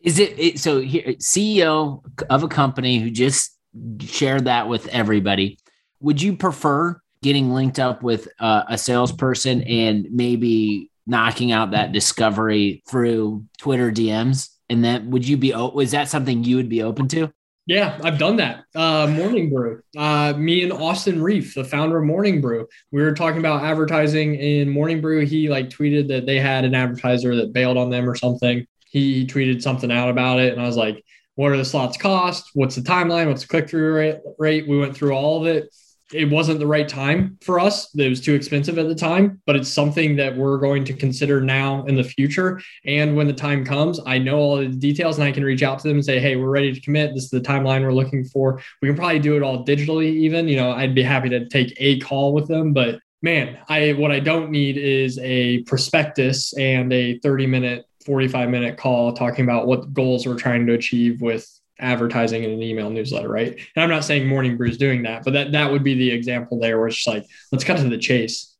Is 0.00 0.18
it, 0.18 0.38
it 0.38 0.58
so? 0.58 0.80
Here, 0.80 1.14
CEO 1.18 2.02
of 2.28 2.42
a 2.42 2.48
company 2.48 2.98
who 2.98 3.10
just 3.10 3.56
shared 4.00 4.46
that 4.46 4.68
with 4.68 4.86
everybody 4.88 5.58
would 6.00 6.20
you 6.20 6.36
prefer 6.36 7.00
getting 7.22 7.52
linked 7.52 7.78
up 7.78 8.02
with 8.02 8.28
uh, 8.38 8.64
a 8.68 8.78
salesperson 8.78 9.62
and 9.62 10.06
maybe 10.10 10.90
knocking 11.06 11.52
out 11.52 11.72
that 11.72 11.92
discovery 11.92 12.82
through 12.88 13.44
Twitter 13.58 13.90
DMs? 13.92 14.48
And 14.68 14.84
then 14.84 15.10
would 15.10 15.26
you 15.26 15.36
be, 15.36 15.52
was 15.52 15.90
that 15.90 16.08
something 16.08 16.44
you 16.44 16.56
would 16.56 16.68
be 16.68 16.82
open 16.82 17.08
to? 17.08 17.32
Yeah, 17.66 17.98
I've 18.02 18.18
done 18.18 18.36
that. 18.36 18.64
Uh, 18.74 19.06
Morning 19.06 19.50
Brew. 19.50 19.82
Uh, 19.96 20.32
me 20.36 20.62
and 20.62 20.72
Austin 20.72 21.22
Rief, 21.22 21.54
the 21.54 21.64
founder 21.64 21.98
of 21.98 22.04
Morning 22.04 22.40
Brew, 22.40 22.66
we 22.90 23.02
were 23.02 23.14
talking 23.14 23.38
about 23.38 23.62
advertising 23.62 24.34
in 24.34 24.68
Morning 24.68 25.00
Brew. 25.00 25.24
He 25.24 25.48
like 25.48 25.68
tweeted 25.68 26.08
that 26.08 26.26
they 26.26 26.40
had 26.40 26.64
an 26.64 26.74
advertiser 26.74 27.36
that 27.36 27.52
bailed 27.52 27.76
on 27.76 27.90
them 27.90 28.08
or 28.08 28.16
something. 28.16 28.66
He 28.86 29.24
tweeted 29.24 29.62
something 29.62 29.92
out 29.92 30.08
about 30.08 30.40
it, 30.40 30.52
and 30.52 30.60
I 30.60 30.66
was 30.66 30.76
like, 30.76 31.04
"What 31.40 31.52
are 31.52 31.56
the 31.56 31.64
slots 31.64 31.96
cost? 31.96 32.50
What's 32.54 32.76
the 32.76 32.82
timeline? 32.82 33.28
What's 33.28 33.42
the 33.42 33.48
click 33.48 33.68
through 33.68 33.94
rate, 33.94 34.18
rate?" 34.38 34.68
We 34.68 34.78
went 34.78 34.94
through 34.94 35.12
all 35.12 35.40
of 35.40 35.46
it 35.46 35.70
it 36.12 36.28
wasn't 36.30 36.58
the 36.58 36.66
right 36.66 36.88
time 36.88 37.38
for 37.40 37.60
us. 37.60 37.94
It 37.94 38.08
was 38.08 38.20
too 38.20 38.34
expensive 38.34 38.78
at 38.78 38.88
the 38.88 38.94
time, 38.94 39.40
but 39.46 39.56
it's 39.56 39.68
something 39.68 40.16
that 40.16 40.36
we're 40.36 40.58
going 40.58 40.84
to 40.84 40.92
consider 40.92 41.40
now 41.40 41.84
in 41.84 41.94
the 41.94 42.04
future. 42.04 42.60
And 42.84 43.14
when 43.16 43.26
the 43.26 43.32
time 43.32 43.64
comes, 43.64 44.00
I 44.04 44.18
know 44.18 44.38
all 44.38 44.56
the 44.56 44.66
details 44.68 45.18
and 45.18 45.28
I 45.28 45.32
can 45.32 45.44
reach 45.44 45.62
out 45.62 45.78
to 45.80 45.88
them 45.88 45.98
and 45.98 46.04
say, 46.04 46.18
hey, 46.18 46.36
we're 46.36 46.50
ready 46.50 46.72
to 46.72 46.80
commit. 46.80 47.14
This 47.14 47.24
is 47.24 47.30
the 47.30 47.40
timeline 47.40 47.82
we're 47.82 47.92
looking 47.92 48.24
for. 48.24 48.60
We 48.82 48.88
can 48.88 48.96
probably 48.96 49.20
do 49.20 49.36
it 49.36 49.42
all 49.42 49.64
digitally, 49.64 50.08
even. 50.08 50.48
You 50.48 50.56
know, 50.56 50.72
I'd 50.72 50.94
be 50.94 51.02
happy 51.02 51.28
to 51.28 51.48
take 51.48 51.74
a 51.78 52.00
call 52.00 52.32
with 52.32 52.48
them, 52.48 52.72
but 52.72 53.00
man, 53.22 53.58
I 53.68 53.92
what 53.92 54.10
I 54.10 54.18
don't 54.18 54.50
need 54.50 54.78
is 54.78 55.18
a 55.18 55.62
prospectus 55.62 56.56
and 56.56 56.92
a 56.92 57.18
30 57.18 57.46
minute 57.46 57.84
45 58.04 58.48
minute 58.48 58.76
call 58.76 59.12
talking 59.12 59.44
about 59.44 59.66
what 59.66 59.92
goals 59.92 60.26
we're 60.26 60.36
trying 60.36 60.66
to 60.66 60.72
achieve 60.72 61.20
with 61.20 61.46
advertising 61.78 62.44
in 62.44 62.50
an 62.50 62.62
email 62.62 62.90
newsletter, 62.90 63.28
right? 63.28 63.58
And 63.74 63.82
I'm 63.82 63.90
not 63.90 64.04
saying 64.04 64.26
Morning 64.26 64.56
Brew 64.56 64.68
is 64.68 64.78
doing 64.78 65.02
that, 65.02 65.24
but 65.24 65.32
that 65.32 65.52
that 65.52 65.70
would 65.70 65.82
be 65.82 65.94
the 65.94 66.10
example 66.10 66.58
there 66.60 66.78
where 66.78 66.88
it's 66.88 67.06
like, 67.06 67.24
let's 67.52 67.64
cut 67.64 67.78
to 67.78 67.88
the 67.88 67.98
chase. 67.98 68.56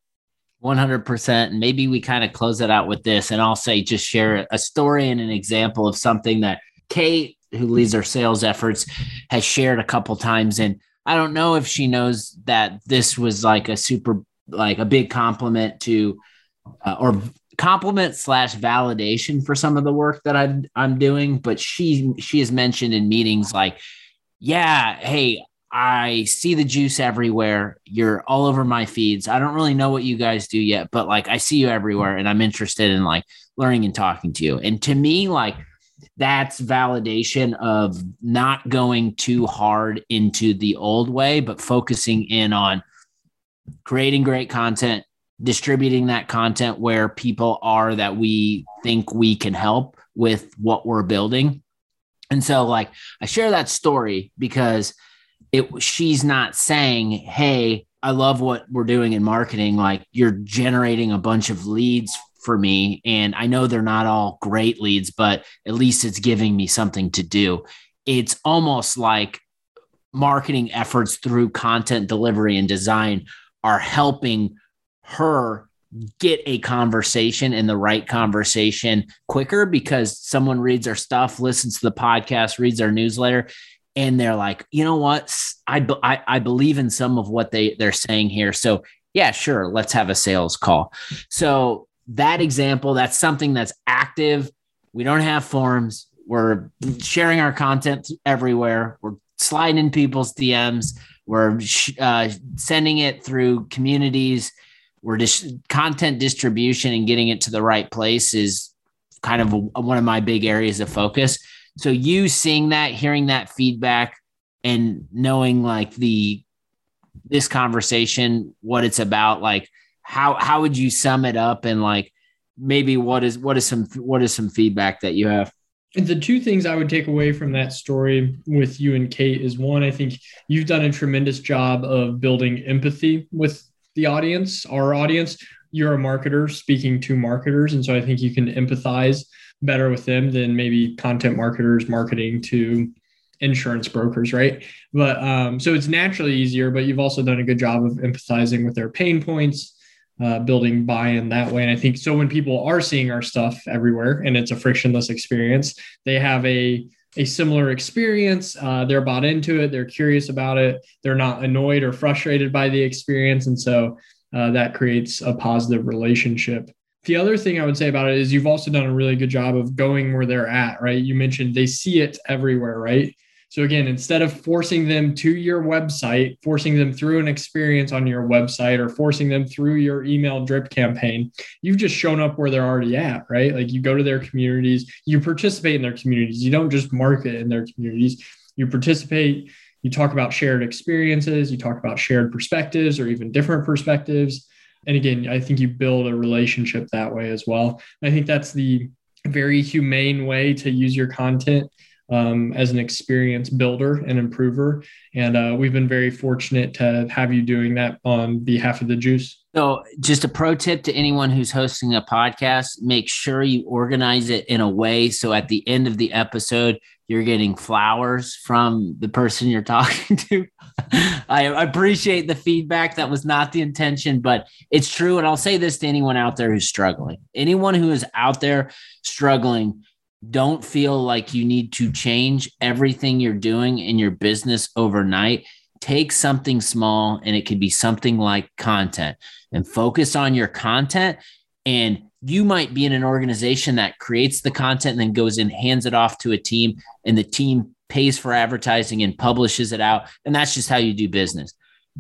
100%. 0.63 1.29
And 1.29 1.61
maybe 1.61 1.87
we 1.87 2.01
kind 2.01 2.25
of 2.25 2.33
close 2.33 2.61
it 2.61 2.71
out 2.71 2.87
with 2.87 3.03
this. 3.03 3.31
And 3.31 3.41
I'll 3.41 3.57
say, 3.57 3.83
just 3.83 4.07
share 4.07 4.47
a 4.51 4.59
story 4.59 5.09
and 5.09 5.21
an 5.21 5.31
example 5.31 5.89
of 5.89 5.97
something 5.97 6.41
that 6.41 6.61
Kate, 6.89 7.39
who 7.53 7.67
leads 7.67 7.95
our 7.95 8.03
sales 8.03 8.45
efforts, 8.45 8.87
has 9.31 9.45
shared 9.45 9.79
a 9.79 9.85
couple 9.85 10.17
times. 10.17 10.61
And 10.61 10.81
I 11.07 11.17
don't 11.17 11.33
know 11.33 11.55
if 11.55 11.67
she 11.67 11.87
knows 11.87 12.37
that 12.45 12.81
this 12.87 13.17
was 13.17 13.43
like 13.43 13.69
a 13.69 13.77
super, 13.77 14.23
like 14.49 14.79
a 14.79 14.85
big 14.85 15.09
compliment 15.09 15.81
to, 15.81 16.19
uh, 16.85 16.97
or 17.01 17.23
compliment 17.61 18.15
slash 18.15 18.57
validation 18.57 19.45
for 19.45 19.55
some 19.55 19.77
of 19.77 19.85
the 19.85 19.93
work 19.93 20.23
that 20.25 20.35
I, 20.35 20.63
I'm 20.75 20.99
doing. 20.99 21.37
But 21.37 21.61
she 21.61 22.15
she 22.19 22.39
has 22.39 22.51
mentioned 22.51 22.95
in 22.95 23.07
meetings 23.07 23.53
like, 23.53 23.79
yeah, 24.39 24.97
hey, 24.97 25.45
I 25.71 26.25
see 26.25 26.55
the 26.55 26.65
juice 26.65 26.99
everywhere. 26.99 27.77
You're 27.85 28.25
all 28.27 28.47
over 28.47 28.65
my 28.65 28.87
feeds. 28.87 29.29
I 29.29 29.39
don't 29.39 29.55
really 29.55 29.75
know 29.75 29.91
what 29.91 30.05
you 30.05 30.17
guys 30.17 30.49
do 30.49 30.59
yet, 30.59 30.89
but 30.91 31.07
like 31.07 31.29
I 31.29 31.37
see 31.37 31.59
you 31.59 31.69
everywhere 31.69 32.17
and 32.17 32.27
I'm 32.27 32.41
interested 32.41 32.91
in 32.91 33.05
like 33.05 33.25
learning 33.59 33.85
and 33.85 33.95
talking 33.95 34.33
to 34.33 34.45
you. 34.45 34.59
And 34.59 34.81
to 34.83 34.95
me, 34.95 35.29
like 35.29 35.57
that's 36.17 36.63
validation 36.63 37.55
of 37.61 38.03
not 38.23 38.67
going 38.71 39.17
too 39.17 39.45
hard 39.47 40.03
into 40.09 40.55
the 40.55 40.77
old 40.77 41.11
way, 41.11 41.41
but 41.41 41.61
focusing 41.61 42.25
in 42.25 42.55
on 42.55 42.83
creating 43.85 44.23
great 44.23 44.49
content, 44.49 45.05
distributing 45.43 46.07
that 46.07 46.29
content 46.29 46.79
where 46.79 47.09
people 47.09 47.59
are 47.63 47.95
that 47.95 48.17
we 48.17 48.65
think 48.83 49.13
we 49.15 49.37
can 49.37 49.55
help 49.55 49.97
with 50.15 50.53
what 50.59 50.87
we're 50.87 51.03
building. 51.03 51.63
And 52.31 52.45
so 52.45 52.65
like 52.65 52.91
I 53.21 53.27
share 53.27 53.51
that 53.51 53.69
story 53.69 54.33
because 54.39 54.95
it 55.53 55.83
she's 55.83 56.23
not 56.23 56.55
saying, 56.55 57.13
"Hey, 57.13 57.87
I 58.03 58.13
love 58.13 58.41
what 58.41 58.67
we're 58.71 58.85
doing 58.85 59.13
in 59.15 59.23
marketing 59.23 59.77
like 59.77 60.07
you're 60.13 60.31
generating 60.31 61.13
a 61.13 61.19
bunch 61.19 61.51
of 61.51 61.67
leads 61.67 62.17
for 62.45 62.57
me 62.57 63.03
and 63.05 63.35
I 63.35 63.47
know 63.47 63.67
they're 63.67 63.83
not 63.83 64.07
all 64.07 64.39
great 64.41 64.81
leads, 64.81 65.11
but 65.11 65.45
at 65.67 65.75
least 65.75 66.05
it's 66.05 66.21
giving 66.21 66.57
me 66.57 66.67
something 66.67 67.11
to 67.13 67.23
do." 67.23 67.65
It's 68.07 68.39
almost 68.45 68.97
like 68.97 69.41
marketing 70.13 70.73
efforts 70.73 71.17
through 71.17 71.51
content 71.51 72.09
delivery 72.09 72.57
and 72.57 72.69
design 72.69 73.27
are 73.63 73.79
helping 73.79 74.57
her 75.11 75.69
get 76.21 76.41
a 76.47 76.59
conversation 76.59 77.53
and 77.53 77.69
the 77.69 77.77
right 77.77 78.07
conversation 78.07 79.07
quicker 79.27 79.67
because 79.67 80.19
someone 80.19 80.61
reads 80.61 80.87
our 80.87 80.95
stuff, 80.95 81.41
listens 81.41 81.81
to 81.81 81.89
the 81.89 81.93
podcast, 81.93 82.59
reads 82.59 82.81
our 82.81 82.93
newsletter, 82.93 83.49
and 83.97 84.19
they're 84.19 84.37
like, 84.37 84.65
you 84.71 84.85
know 84.85 84.97
what, 84.97 85.37
I, 85.67 85.87
I, 86.03 86.21
I 86.27 86.39
believe 86.39 86.79
in 86.79 86.91
some 86.91 87.19
of 87.19 87.29
what 87.29 87.51
they 87.51 87.75
they're 87.79 87.93
saying 87.93 88.31
here. 88.31 88.53
So 88.53 88.85
yeah, 89.15 89.33
sure, 89.33 89.67
let's 89.67 89.93
have 89.93 90.11
a 90.11 90.15
sales 90.15 90.57
call. 90.57 90.93
So 91.29 91.89
that 92.09 92.41
example, 92.41 92.95
that's 92.95 93.19
something 93.19 93.53
that's 93.53 93.73
active. 93.87 94.51
We 94.93 95.03
don't 95.03 95.21
have 95.21 95.45
forms. 95.45 96.07
We're 96.27 96.71
sharing 97.01 97.41
our 97.41 97.53
content 97.53 98.09
everywhere. 98.25 98.99
We're 99.03 99.17
sliding 99.39 99.79
in 99.79 99.91
people's 99.91 100.33
DMs. 100.35 100.97
We're 101.27 101.59
uh, 101.99 102.29
sending 102.57 102.99
it 102.99 103.25
through 103.25 103.67
communities 103.67 104.53
we're 105.03 105.17
just 105.17 105.47
content 105.69 106.19
distribution 106.19 106.93
and 106.93 107.07
getting 107.07 107.29
it 107.29 107.43
to 107.43 107.51
the 107.51 107.63
right 107.63 107.91
place 107.91 108.35
is 108.35 108.75
kind 109.23 109.43
of 109.43 109.53
a, 109.53 109.81
one 109.81 109.99
of 109.99 110.05
my 110.05 110.21
big 110.21 110.45
areas 110.45 110.81
of 110.81 110.89
focus. 110.89 111.39
So 111.79 111.91
you 111.91 112.29
seeing 112.29 112.71
that, 112.71 112.93
hearing 112.93 113.27
that 113.27 113.51
feedback, 113.51 114.17
and 114.63 115.09
knowing 115.13 115.63
like 115.63 115.95
the 115.95 116.43
this 117.25 117.49
conversation, 117.49 118.55
what 118.61 118.85
it's 118.85 118.99
about, 118.99 119.41
like 119.41 119.69
how 120.03 120.35
how 120.35 120.61
would 120.61 120.77
you 120.77 120.91
sum 120.91 121.25
it 121.25 121.37
up 121.37 121.65
and 121.65 121.83
like 121.83 122.13
maybe 122.59 122.97
what 122.97 123.25
is 123.25 123.39
what 123.39 123.57
is 123.57 123.65
some 123.65 123.87
what 123.97 124.23
is 124.23 124.35
some 124.35 124.51
feedback 124.51 125.01
that 125.01 125.15
you 125.15 125.29
have? 125.29 125.53
The 125.95 126.19
two 126.19 126.41
things 126.41 126.67
I 126.67 126.77
would 126.77 126.89
take 126.89 127.09
away 127.09 127.33
from 127.33 127.53
that 127.53 127.73
story 127.73 128.39
with 128.47 128.81
you 128.81 128.95
and 128.95 129.11
Kate 129.11 129.41
is 129.41 129.59
one, 129.59 129.83
I 129.83 129.91
think 129.91 130.15
you've 130.47 130.67
done 130.67 130.85
a 130.85 130.93
tremendous 130.93 131.41
job 131.41 131.85
of 131.85 132.21
building 132.21 132.59
empathy 132.59 133.27
with 133.33 133.70
the 134.01 134.07
audience, 134.07 134.65
our 134.67 134.95
audience. 134.95 135.37
You're 135.73 135.95
a 135.95 135.99
marketer 135.99 136.51
speaking 136.51 137.01
to 137.03 137.15
marketers. 137.15 137.75
And 137.75 137.85
so 137.85 137.95
I 137.95 138.01
think 138.01 138.21
you 138.21 138.35
can 138.35 138.47
empathize 138.47 139.27
better 139.61 139.91
with 139.91 140.07
them 140.07 140.33
than 140.33 140.57
maybe 140.57 140.97
content 140.97 141.37
marketers 141.37 141.87
marketing 141.87 142.41
to 142.43 142.91
insurance 143.41 143.89
brokers, 143.89 144.33
right? 144.33 144.65
But 144.95 145.23
um, 145.23 145.61
so 145.61 145.75
it's 145.75 145.87
naturally 145.87 146.33
easier, 146.33 146.71
but 146.71 146.85
you've 146.85 146.99
also 146.99 147.23
done 147.23 147.41
a 147.41 147.45
good 147.45 147.59
job 147.59 147.85
of 147.85 147.93
empathizing 147.93 148.65
with 148.65 148.75
their 148.75 148.89
pain 148.89 149.23
points, 149.23 149.77
uh, 150.23 150.39
building 150.41 150.87
buy 150.87 151.09
in 151.09 151.29
that 151.29 151.53
way. 151.53 151.63
And 151.63 151.71
I 151.71 151.77
think 151.77 151.99
so 151.99 152.17
when 152.17 152.29
people 152.29 152.65
are 152.65 152.81
seeing 152.81 153.11
our 153.11 153.23
stuff 153.23 153.63
everywhere 153.69 154.23
and 154.25 154.35
it's 154.35 154.51
a 154.51 154.57
frictionless 154.57 155.11
experience, 155.11 155.75
they 156.07 156.19
have 156.19 156.45
a 156.47 156.87
a 157.17 157.25
similar 157.25 157.71
experience. 157.71 158.57
Uh, 158.61 158.85
they're 158.85 159.01
bought 159.01 159.25
into 159.25 159.61
it. 159.61 159.71
They're 159.73 159.85
curious 159.85 160.29
about 160.29 160.59
it. 160.59 160.85
They're 161.03 161.15
not 161.15 161.45
annoyed 161.45 161.83
or 161.83 161.93
frustrated 161.93 162.53
by 162.53 162.69
the 162.69 162.81
experience. 162.81 163.47
And 163.47 163.61
so 163.61 163.99
uh, 164.35 164.51
that 164.53 164.75
creates 164.75 165.21
a 165.21 165.35
positive 165.35 165.87
relationship. 165.87 166.71
The 167.05 167.17
other 167.17 167.37
thing 167.37 167.61
I 167.61 167.65
would 167.65 167.77
say 167.77 167.89
about 167.89 168.11
it 168.11 168.19
is 168.19 168.33
you've 168.33 168.47
also 168.47 168.71
done 168.71 168.87
a 168.87 168.93
really 168.93 169.17
good 169.17 169.31
job 169.31 169.57
of 169.57 169.75
going 169.75 170.13
where 170.13 170.27
they're 170.27 170.47
at, 170.47 170.83
right? 170.83 171.03
You 171.03 171.15
mentioned 171.15 171.55
they 171.55 171.67
see 171.67 172.01
it 172.01 172.19
everywhere, 172.29 172.79
right? 172.79 173.15
So 173.51 173.65
again, 173.65 173.89
instead 173.89 174.23
of 174.23 174.33
forcing 174.33 174.87
them 174.87 175.13
to 175.17 175.29
your 175.29 175.61
website, 175.61 176.39
forcing 176.41 176.77
them 176.77 176.93
through 176.93 177.19
an 177.19 177.27
experience 177.27 177.91
on 177.91 178.07
your 178.07 178.23
website 178.23 178.79
or 178.79 178.89
forcing 178.89 179.29
them 179.29 179.45
through 179.45 179.75
your 179.75 180.05
email 180.05 180.45
drip 180.45 180.71
campaign, 180.71 181.33
you've 181.61 181.77
just 181.77 181.97
shown 181.97 182.21
up 182.21 182.39
where 182.39 182.49
they're 182.49 182.65
already 182.65 182.97
at, 182.97 183.27
right? 183.29 183.53
Like 183.53 183.73
you 183.73 183.83
go 183.83 183.97
to 183.97 184.05
their 184.05 184.21
communities, 184.21 184.95
you 185.05 185.21
participate 185.21 185.75
in 185.75 185.83
their 185.83 185.97
communities. 185.97 186.45
You 186.45 186.53
don't 186.53 186.71
just 186.71 186.93
market 186.93 187.35
in 187.35 187.49
their 187.49 187.67
communities. 187.67 188.25
You 188.55 188.69
participate, 188.69 189.51
you 189.83 189.91
talk 189.91 190.13
about 190.13 190.33
shared 190.33 190.63
experiences, 190.63 191.51
you 191.51 191.59
talk 191.59 191.77
about 191.77 191.99
shared 191.99 192.31
perspectives 192.31 193.01
or 193.01 193.09
even 193.09 193.33
different 193.33 193.65
perspectives. 193.65 194.47
And 194.87 194.97
again, 194.97 195.27
I 195.29 195.41
think 195.41 195.59
you 195.59 195.67
build 195.67 196.07
a 196.07 196.15
relationship 196.15 196.87
that 196.93 197.13
way 197.13 197.31
as 197.31 197.49
well. 197.49 197.83
I 198.01 198.11
think 198.11 198.27
that's 198.27 198.53
the 198.53 198.89
very 199.27 199.61
humane 199.61 200.27
way 200.27 200.55
to 200.55 200.71
use 200.71 200.95
your 200.95 201.09
content 201.09 201.69
um, 202.11 202.53
as 202.55 202.71
an 202.71 202.79
experienced 202.79 203.57
builder 203.57 204.05
and 204.07 204.19
improver. 204.19 204.83
And 205.15 205.37
uh, 205.37 205.57
we've 205.59 205.73
been 205.73 205.89
very 205.89 206.11
fortunate 206.11 206.75
to 206.75 207.07
have 207.09 207.33
you 207.33 207.43
doing 207.43 207.75
that 207.75 207.99
on 208.05 208.41
behalf 208.41 208.83
of 208.83 208.89
the 208.89 208.97
Juice. 208.97 209.43
So, 209.55 209.83
just 209.99 210.23
a 210.23 210.29
pro 210.29 210.55
tip 210.55 210.85
to 210.85 210.93
anyone 210.93 211.31
who's 211.31 211.51
hosting 211.51 211.95
a 211.95 212.03
podcast 212.03 212.83
make 212.83 213.09
sure 213.09 213.43
you 213.43 213.65
organize 213.67 214.31
it 214.31 214.47
in 214.47 214.61
a 214.61 214.69
way 214.69 215.11
so 215.11 215.33
at 215.33 215.49
the 215.49 215.67
end 215.67 215.89
of 215.89 215.97
the 215.97 216.13
episode, 216.13 216.79
you're 217.09 217.25
getting 217.25 217.57
flowers 217.57 218.37
from 218.37 218.95
the 219.01 219.09
person 219.09 219.49
you're 219.49 219.63
talking 219.63 220.17
to. 220.17 220.47
I 221.29 221.43
appreciate 221.43 222.29
the 222.29 222.37
feedback. 222.37 222.95
That 222.95 223.11
was 223.11 223.25
not 223.25 223.51
the 223.51 223.61
intention, 223.61 224.21
but 224.21 224.47
it's 224.71 224.93
true. 224.93 225.19
And 225.19 225.27
I'll 225.27 225.37
say 225.37 225.57
this 225.57 225.79
to 225.79 225.89
anyone 225.89 226.17
out 226.17 226.37
there 226.37 226.53
who's 226.53 226.69
struggling 226.69 227.19
anyone 227.35 227.75
who 227.75 227.91
is 227.91 228.05
out 228.15 228.41
there 228.41 228.71
struggling, 229.03 229.83
don't 230.29 230.65
feel 230.65 231.03
like 231.03 231.33
you 231.33 231.45
need 231.45 231.73
to 231.73 231.91
change 231.91 232.51
everything 232.61 233.21
you're 233.21 233.33
doing 233.33 233.79
in 233.79 233.99
your 233.99 234.11
business 234.11 234.69
overnight. 234.77 235.47
Take 235.81 236.13
something 236.13 236.61
small, 236.61 237.21
and 237.25 237.35
it 237.35 237.47
could 237.47 237.59
be 237.59 237.71
something 237.71 238.19
like 238.19 238.51
content, 238.57 239.17
and 239.51 239.67
focus 239.67 240.15
on 240.15 240.35
your 240.35 240.47
content. 240.47 241.19
And 241.65 242.03
you 242.23 242.45
might 242.45 242.75
be 242.75 242.85
in 242.85 242.93
an 242.93 243.03
organization 243.05 243.77
that 243.77 243.99
creates 243.99 244.43
the 244.43 244.51
content 244.51 244.93
and 244.93 245.01
then 245.01 245.13
goes 245.15 245.39
and 245.39 245.51
hands 245.51 245.87
it 245.87 245.95
off 245.95 246.19
to 246.19 246.33
a 246.33 246.39
team, 246.39 246.77
and 247.07 247.17
the 247.17 247.25
team 247.25 247.75
pays 247.89 248.19
for 248.19 248.33
advertising 248.35 249.03
and 249.03 249.17
publishes 249.17 249.73
it 249.73 249.81
out. 249.81 250.05
And 250.25 250.35
that's 250.35 250.55
just 250.55 250.69
how 250.69 250.77
you 250.77 250.93
do 250.93 251.09
business. 251.09 251.55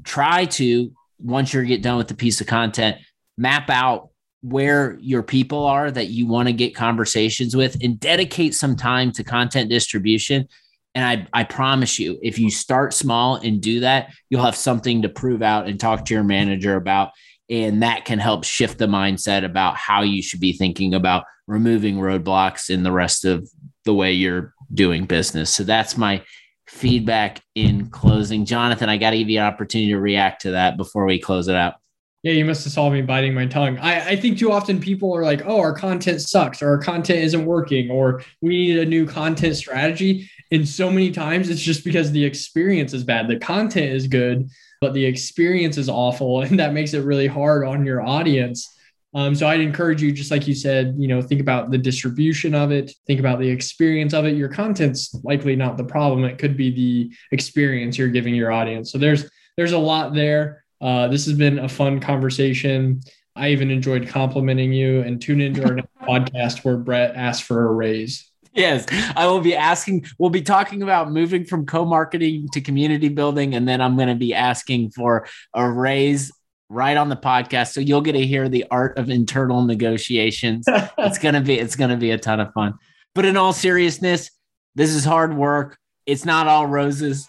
Try 0.05 0.45
to, 0.45 0.93
once 1.19 1.55
you 1.55 1.65
get 1.65 1.83
done 1.83 1.97
with 1.97 2.09
the 2.09 2.15
piece 2.15 2.41
of 2.41 2.47
content, 2.47 2.99
map 3.39 3.71
out 3.71 4.10
where 4.43 4.97
your 5.01 5.23
people 5.23 5.65
are 5.65 5.91
that 5.91 6.09
you 6.09 6.27
want 6.27 6.49
to 6.49 6.53
get 6.53 6.75
conversations 6.75 7.55
with 7.55 7.77
and 7.83 8.01
dedicate 8.01 8.55
some 8.55 8.75
time 8.75 9.13
to 9.13 9.25
content 9.25 9.69
distribution. 9.69 10.49
And 10.95 11.05
I, 11.05 11.41
I 11.41 11.45
promise 11.45 11.99
you, 11.99 12.19
if 12.23 12.39
you 12.39 12.51
start 12.51 12.95
small 12.95 13.37
and 13.37 13.61
do 13.61 13.81
that, 13.81 14.13
you'll 14.29 14.45
have 14.45 14.57
something 14.57 15.03
to 15.03 15.09
prove 15.09 15.43
out 15.43 15.69
and 15.69 15.79
talk 15.79 16.05
to 16.07 16.15
your 16.15 16.25
manager 16.25 16.77
about. 16.77 17.11
And 17.49 17.83
that 17.83 18.05
can 18.05 18.19
help 18.19 18.45
shift 18.45 18.79
the 18.79 18.87
mindset 18.87 19.45
about 19.45 19.77
how 19.77 20.03
you 20.03 20.23
should 20.23 20.41
be 20.41 20.53
thinking 20.53 20.95
about 20.95 21.25
removing 21.47 21.97
roadblocks 21.97 22.71
in 22.71 22.83
the 22.83 22.93
rest 22.93 23.25
of 23.25 23.49
the 23.85 23.95
way 23.95 24.13
you're 24.13 24.55
doing 24.73 25.05
business. 25.05 25.53
So 25.53 25.65
that's 25.65 25.97
my 25.97 26.23
feedback 26.69 27.43
in 27.57 27.91
closing. 27.91 28.45
Jonathan, 28.45 28.89
I 28.89 28.97
got 28.97 29.11
to 29.11 29.19
give 29.19 29.29
you 29.29 29.41
an 29.41 29.47
opportunity 29.47 29.91
to 29.91 29.99
react 29.99 30.43
to 30.43 30.53
that 30.53 30.77
before 30.77 31.05
we 31.05 31.19
close 31.19 31.49
it 31.49 31.57
out. 31.57 31.75
Yeah, 32.23 32.33
you 32.33 32.45
must 32.45 32.65
have 32.65 32.73
saw 32.75 32.91
me 32.91 33.01
biting 33.01 33.33
my 33.33 33.47
tongue. 33.47 33.79
I, 33.79 34.11
I 34.11 34.17
think 34.17 34.39
too 34.39 34.53
often 34.53 34.79
people 34.79 35.15
are 35.17 35.25
like, 35.25 35.43
oh, 35.47 35.59
our 35.59 35.73
content 35.73 36.21
sucks 36.21 36.61
or 36.61 36.69
our 36.69 36.79
content 36.79 37.21
isn't 37.21 37.47
working 37.47 37.91
or 37.91 38.23
we 38.43 38.51
need 38.51 38.79
a 38.79 38.85
new 38.85 39.07
content 39.07 39.57
strategy. 39.57 40.29
And 40.53 40.69
so 40.69 40.91
many 40.91 41.11
times 41.13 41.49
it's 41.49 41.63
just 41.63 41.83
because 41.83 42.13
the 42.13 42.23
experience 42.23 42.93
is 42.93 43.05
bad. 43.05 43.27
The 43.27 43.39
content 43.39 43.93
is 43.93 44.07
good, 44.07 44.51
but 44.83 44.93
the 44.93 45.05
experience 45.05 45.79
is 45.79 45.89
awful. 45.89 46.43
And 46.51 46.59
that 46.61 46.75
makes 46.75 46.93
it 46.93 47.05
really 47.05 47.27
hard 47.27 47.65
on 47.65 47.87
your 47.87 48.03
audience. 48.03 48.77
Um, 49.15 49.35
so 49.35 49.47
I'd 49.49 49.61
encourage 49.61 50.03
you, 50.03 50.13
just 50.13 50.31
like 50.31 50.47
you 50.47 50.55
said, 50.55 50.95
you 50.99 51.09
know, 51.09 51.23
think 51.23 51.41
about 51.41 51.71
the 51.71 51.79
distribution 51.79 52.55
of 52.55 52.71
it, 52.71 52.93
think 53.07 53.19
about 53.19 53.41
the 53.41 53.49
experience 53.49 54.13
of 54.13 54.25
it. 54.27 54.37
Your 54.37 54.49
content's 54.49 55.15
likely 55.25 55.57
not 55.57 55.77
the 55.77 55.85
problem. 55.85 56.25
It 56.25 56.39
could 56.39 56.57
be 56.57 56.71
the 56.71 57.17
experience 57.33 57.99
you're 57.99 58.09
giving 58.09 58.35
your 58.35 58.53
audience. 58.53 58.93
So 58.93 58.99
there's 58.99 59.29
there's 59.57 59.73
a 59.73 59.79
lot 59.79 60.15
there. 60.15 60.60
Uh, 60.81 61.09
this 61.09 61.27
has 61.27 61.37
been 61.37 61.59
a 61.59 61.69
fun 61.69 62.01
conversation. 62.01 63.01
I 63.37 63.51
even 63.51 63.71
enjoyed 63.71 64.09
complimenting 64.09 64.73
you 64.73 65.01
and 65.03 65.21
tune 65.21 65.41
into 65.41 65.65
our 65.65 65.75
next 65.75 65.99
podcast 66.01 66.65
where 66.65 66.77
Brett 66.77 67.15
asked 67.15 67.45
for 67.45 67.67
a 67.67 67.73
raise. 67.73 68.31
Yes, 68.53 68.87
I 69.15 69.27
will 69.29 69.41
be 69.41 69.55
asking. 69.55 70.07
We'll 70.19 70.31
be 70.31 70.43
talking 70.43 70.83
about 70.83 71.13
moving 71.13 71.45
from 71.45 71.67
co-marketing 71.67 72.49
to 72.53 72.61
community 72.61 73.09
building, 73.09 73.55
and 73.55 73.69
then 73.69 73.81
I'm 73.81 73.97
going 73.97 74.09
to 74.09 74.17
be 74.17 74.35
asking 74.35 74.91
for 74.91 75.29
a 75.55 75.71
raise 75.71 76.33
right 76.69 76.97
on 76.97 77.09
the 77.09 77.17
podcast. 77.17 77.73
So 77.73 77.81
you'll 77.81 78.01
get 78.01 78.13
to 78.13 78.27
hear 78.27 78.49
the 78.49 78.65
art 78.71 78.99
of 78.99 79.09
internal 79.09 79.63
negotiations. 79.63 80.65
it's 80.99 81.19
gonna 81.19 81.41
be 81.41 81.59
it's 81.59 81.77
gonna 81.77 81.97
be 81.97 82.11
a 82.11 82.19
ton 82.19 82.41
of 82.41 82.53
fun. 82.53 82.75
But 83.15 83.25
in 83.25 83.37
all 83.37 83.53
seriousness, 83.53 84.31
this 84.75 84.91
is 84.91 85.05
hard 85.05 85.37
work. 85.37 85.79
It's 86.07 86.25
not 86.25 86.49
all 86.49 86.67
roses. 86.67 87.29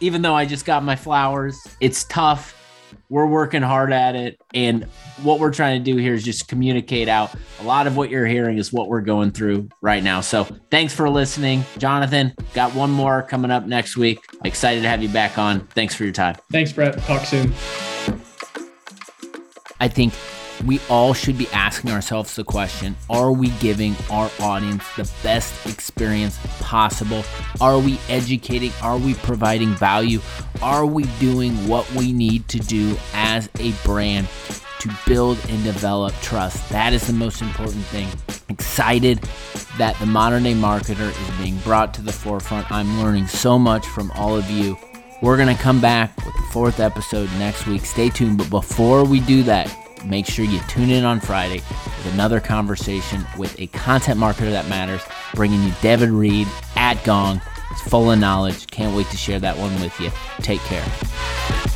Even 0.00 0.22
though 0.22 0.34
I 0.34 0.44
just 0.44 0.64
got 0.66 0.84
my 0.84 0.96
flowers, 0.96 1.58
it's 1.80 2.04
tough 2.04 2.63
we're 3.08 3.26
working 3.26 3.62
hard 3.62 3.92
at 3.92 4.16
it. 4.16 4.40
And 4.52 4.84
what 5.22 5.38
we're 5.38 5.52
trying 5.52 5.82
to 5.82 5.92
do 5.92 5.96
here 5.96 6.14
is 6.14 6.22
just 6.22 6.48
communicate 6.48 7.08
out. 7.08 7.34
A 7.60 7.64
lot 7.64 7.86
of 7.86 7.96
what 7.96 8.10
you're 8.10 8.26
hearing 8.26 8.58
is 8.58 8.72
what 8.72 8.88
we're 8.88 9.00
going 9.00 9.30
through 9.30 9.68
right 9.80 10.02
now. 10.02 10.20
So 10.20 10.44
thanks 10.70 10.94
for 10.94 11.08
listening. 11.08 11.64
Jonathan, 11.78 12.34
got 12.54 12.74
one 12.74 12.90
more 12.90 13.22
coming 13.22 13.50
up 13.50 13.66
next 13.66 13.96
week. 13.96 14.20
Excited 14.44 14.82
to 14.82 14.88
have 14.88 15.02
you 15.02 15.08
back 15.08 15.38
on. 15.38 15.66
Thanks 15.68 15.94
for 15.94 16.04
your 16.04 16.12
time. 16.12 16.36
Thanks, 16.50 16.72
Brett. 16.72 16.98
Talk 17.02 17.24
soon. 17.24 17.52
I 19.80 19.88
think 19.88 20.14
we 20.64 20.80
all 20.88 21.12
should 21.12 21.36
be 21.36 21.48
asking 21.48 21.90
ourselves 21.90 22.34
the 22.36 22.44
question 22.44 22.96
Are 23.10 23.32
we 23.32 23.50
giving 23.60 23.94
our 24.10 24.30
audience 24.40 24.84
the 24.96 25.10
best 25.22 25.66
experience 25.66 26.38
possible? 26.60 27.24
Are 27.60 27.78
we 27.78 27.98
educating? 28.08 28.72
Are 28.82 28.98
we 28.98 29.14
providing 29.14 29.74
value? 29.74 30.20
Are 30.62 30.86
we 30.86 31.04
doing 31.20 31.52
what 31.68 31.90
we 31.92 32.12
need 32.12 32.48
to 32.48 32.58
do 32.58 32.96
as 33.12 33.48
a 33.58 33.72
brand 33.84 34.28
to 34.80 34.90
build 35.06 35.38
and 35.48 35.62
develop 35.64 36.14
trust? 36.20 36.68
That 36.70 36.92
is 36.92 37.06
the 37.06 37.12
most 37.12 37.42
important 37.42 37.84
thing. 37.86 38.08
Excited 38.48 39.18
that 39.78 39.98
the 39.98 40.06
modern 40.06 40.44
day 40.44 40.54
marketer 40.54 41.10
is 41.10 41.38
being 41.38 41.58
brought 41.58 41.92
to 41.94 42.02
the 42.02 42.12
forefront. 42.12 42.70
I'm 42.70 43.02
learning 43.02 43.26
so 43.26 43.58
much 43.58 43.86
from 43.86 44.10
all 44.12 44.36
of 44.36 44.48
you. 44.50 44.78
We're 45.22 45.36
going 45.36 45.54
to 45.54 45.62
come 45.62 45.80
back 45.80 46.14
with 46.18 46.34
the 46.34 46.46
fourth 46.52 46.80
episode 46.80 47.30
next 47.38 47.66
week. 47.66 47.84
Stay 47.86 48.10
tuned. 48.10 48.36
But 48.38 48.50
before 48.50 49.04
we 49.04 49.20
do 49.20 49.42
that, 49.44 49.74
make 50.04 50.26
sure 50.26 50.44
you 50.44 50.60
tune 50.68 50.90
in 50.90 51.04
on 51.04 51.20
Friday 51.20 51.56
with 51.56 52.14
another 52.14 52.40
conversation 52.40 53.24
with 53.36 53.58
a 53.60 53.66
content 53.68 54.18
marketer 54.18 54.50
that 54.50 54.68
matters, 54.68 55.02
bringing 55.34 55.62
you 55.62 55.72
Devin 55.82 56.16
Reed 56.16 56.46
at 56.76 57.02
Gong. 57.04 57.40
It's 57.70 57.82
full 57.82 58.10
of 58.10 58.18
knowledge. 58.18 58.66
Can't 58.68 58.96
wait 58.96 59.06
to 59.08 59.16
share 59.16 59.40
that 59.40 59.56
one 59.56 59.74
with 59.80 59.98
you. 60.00 60.10
Take 60.40 60.60
care. 60.60 61.73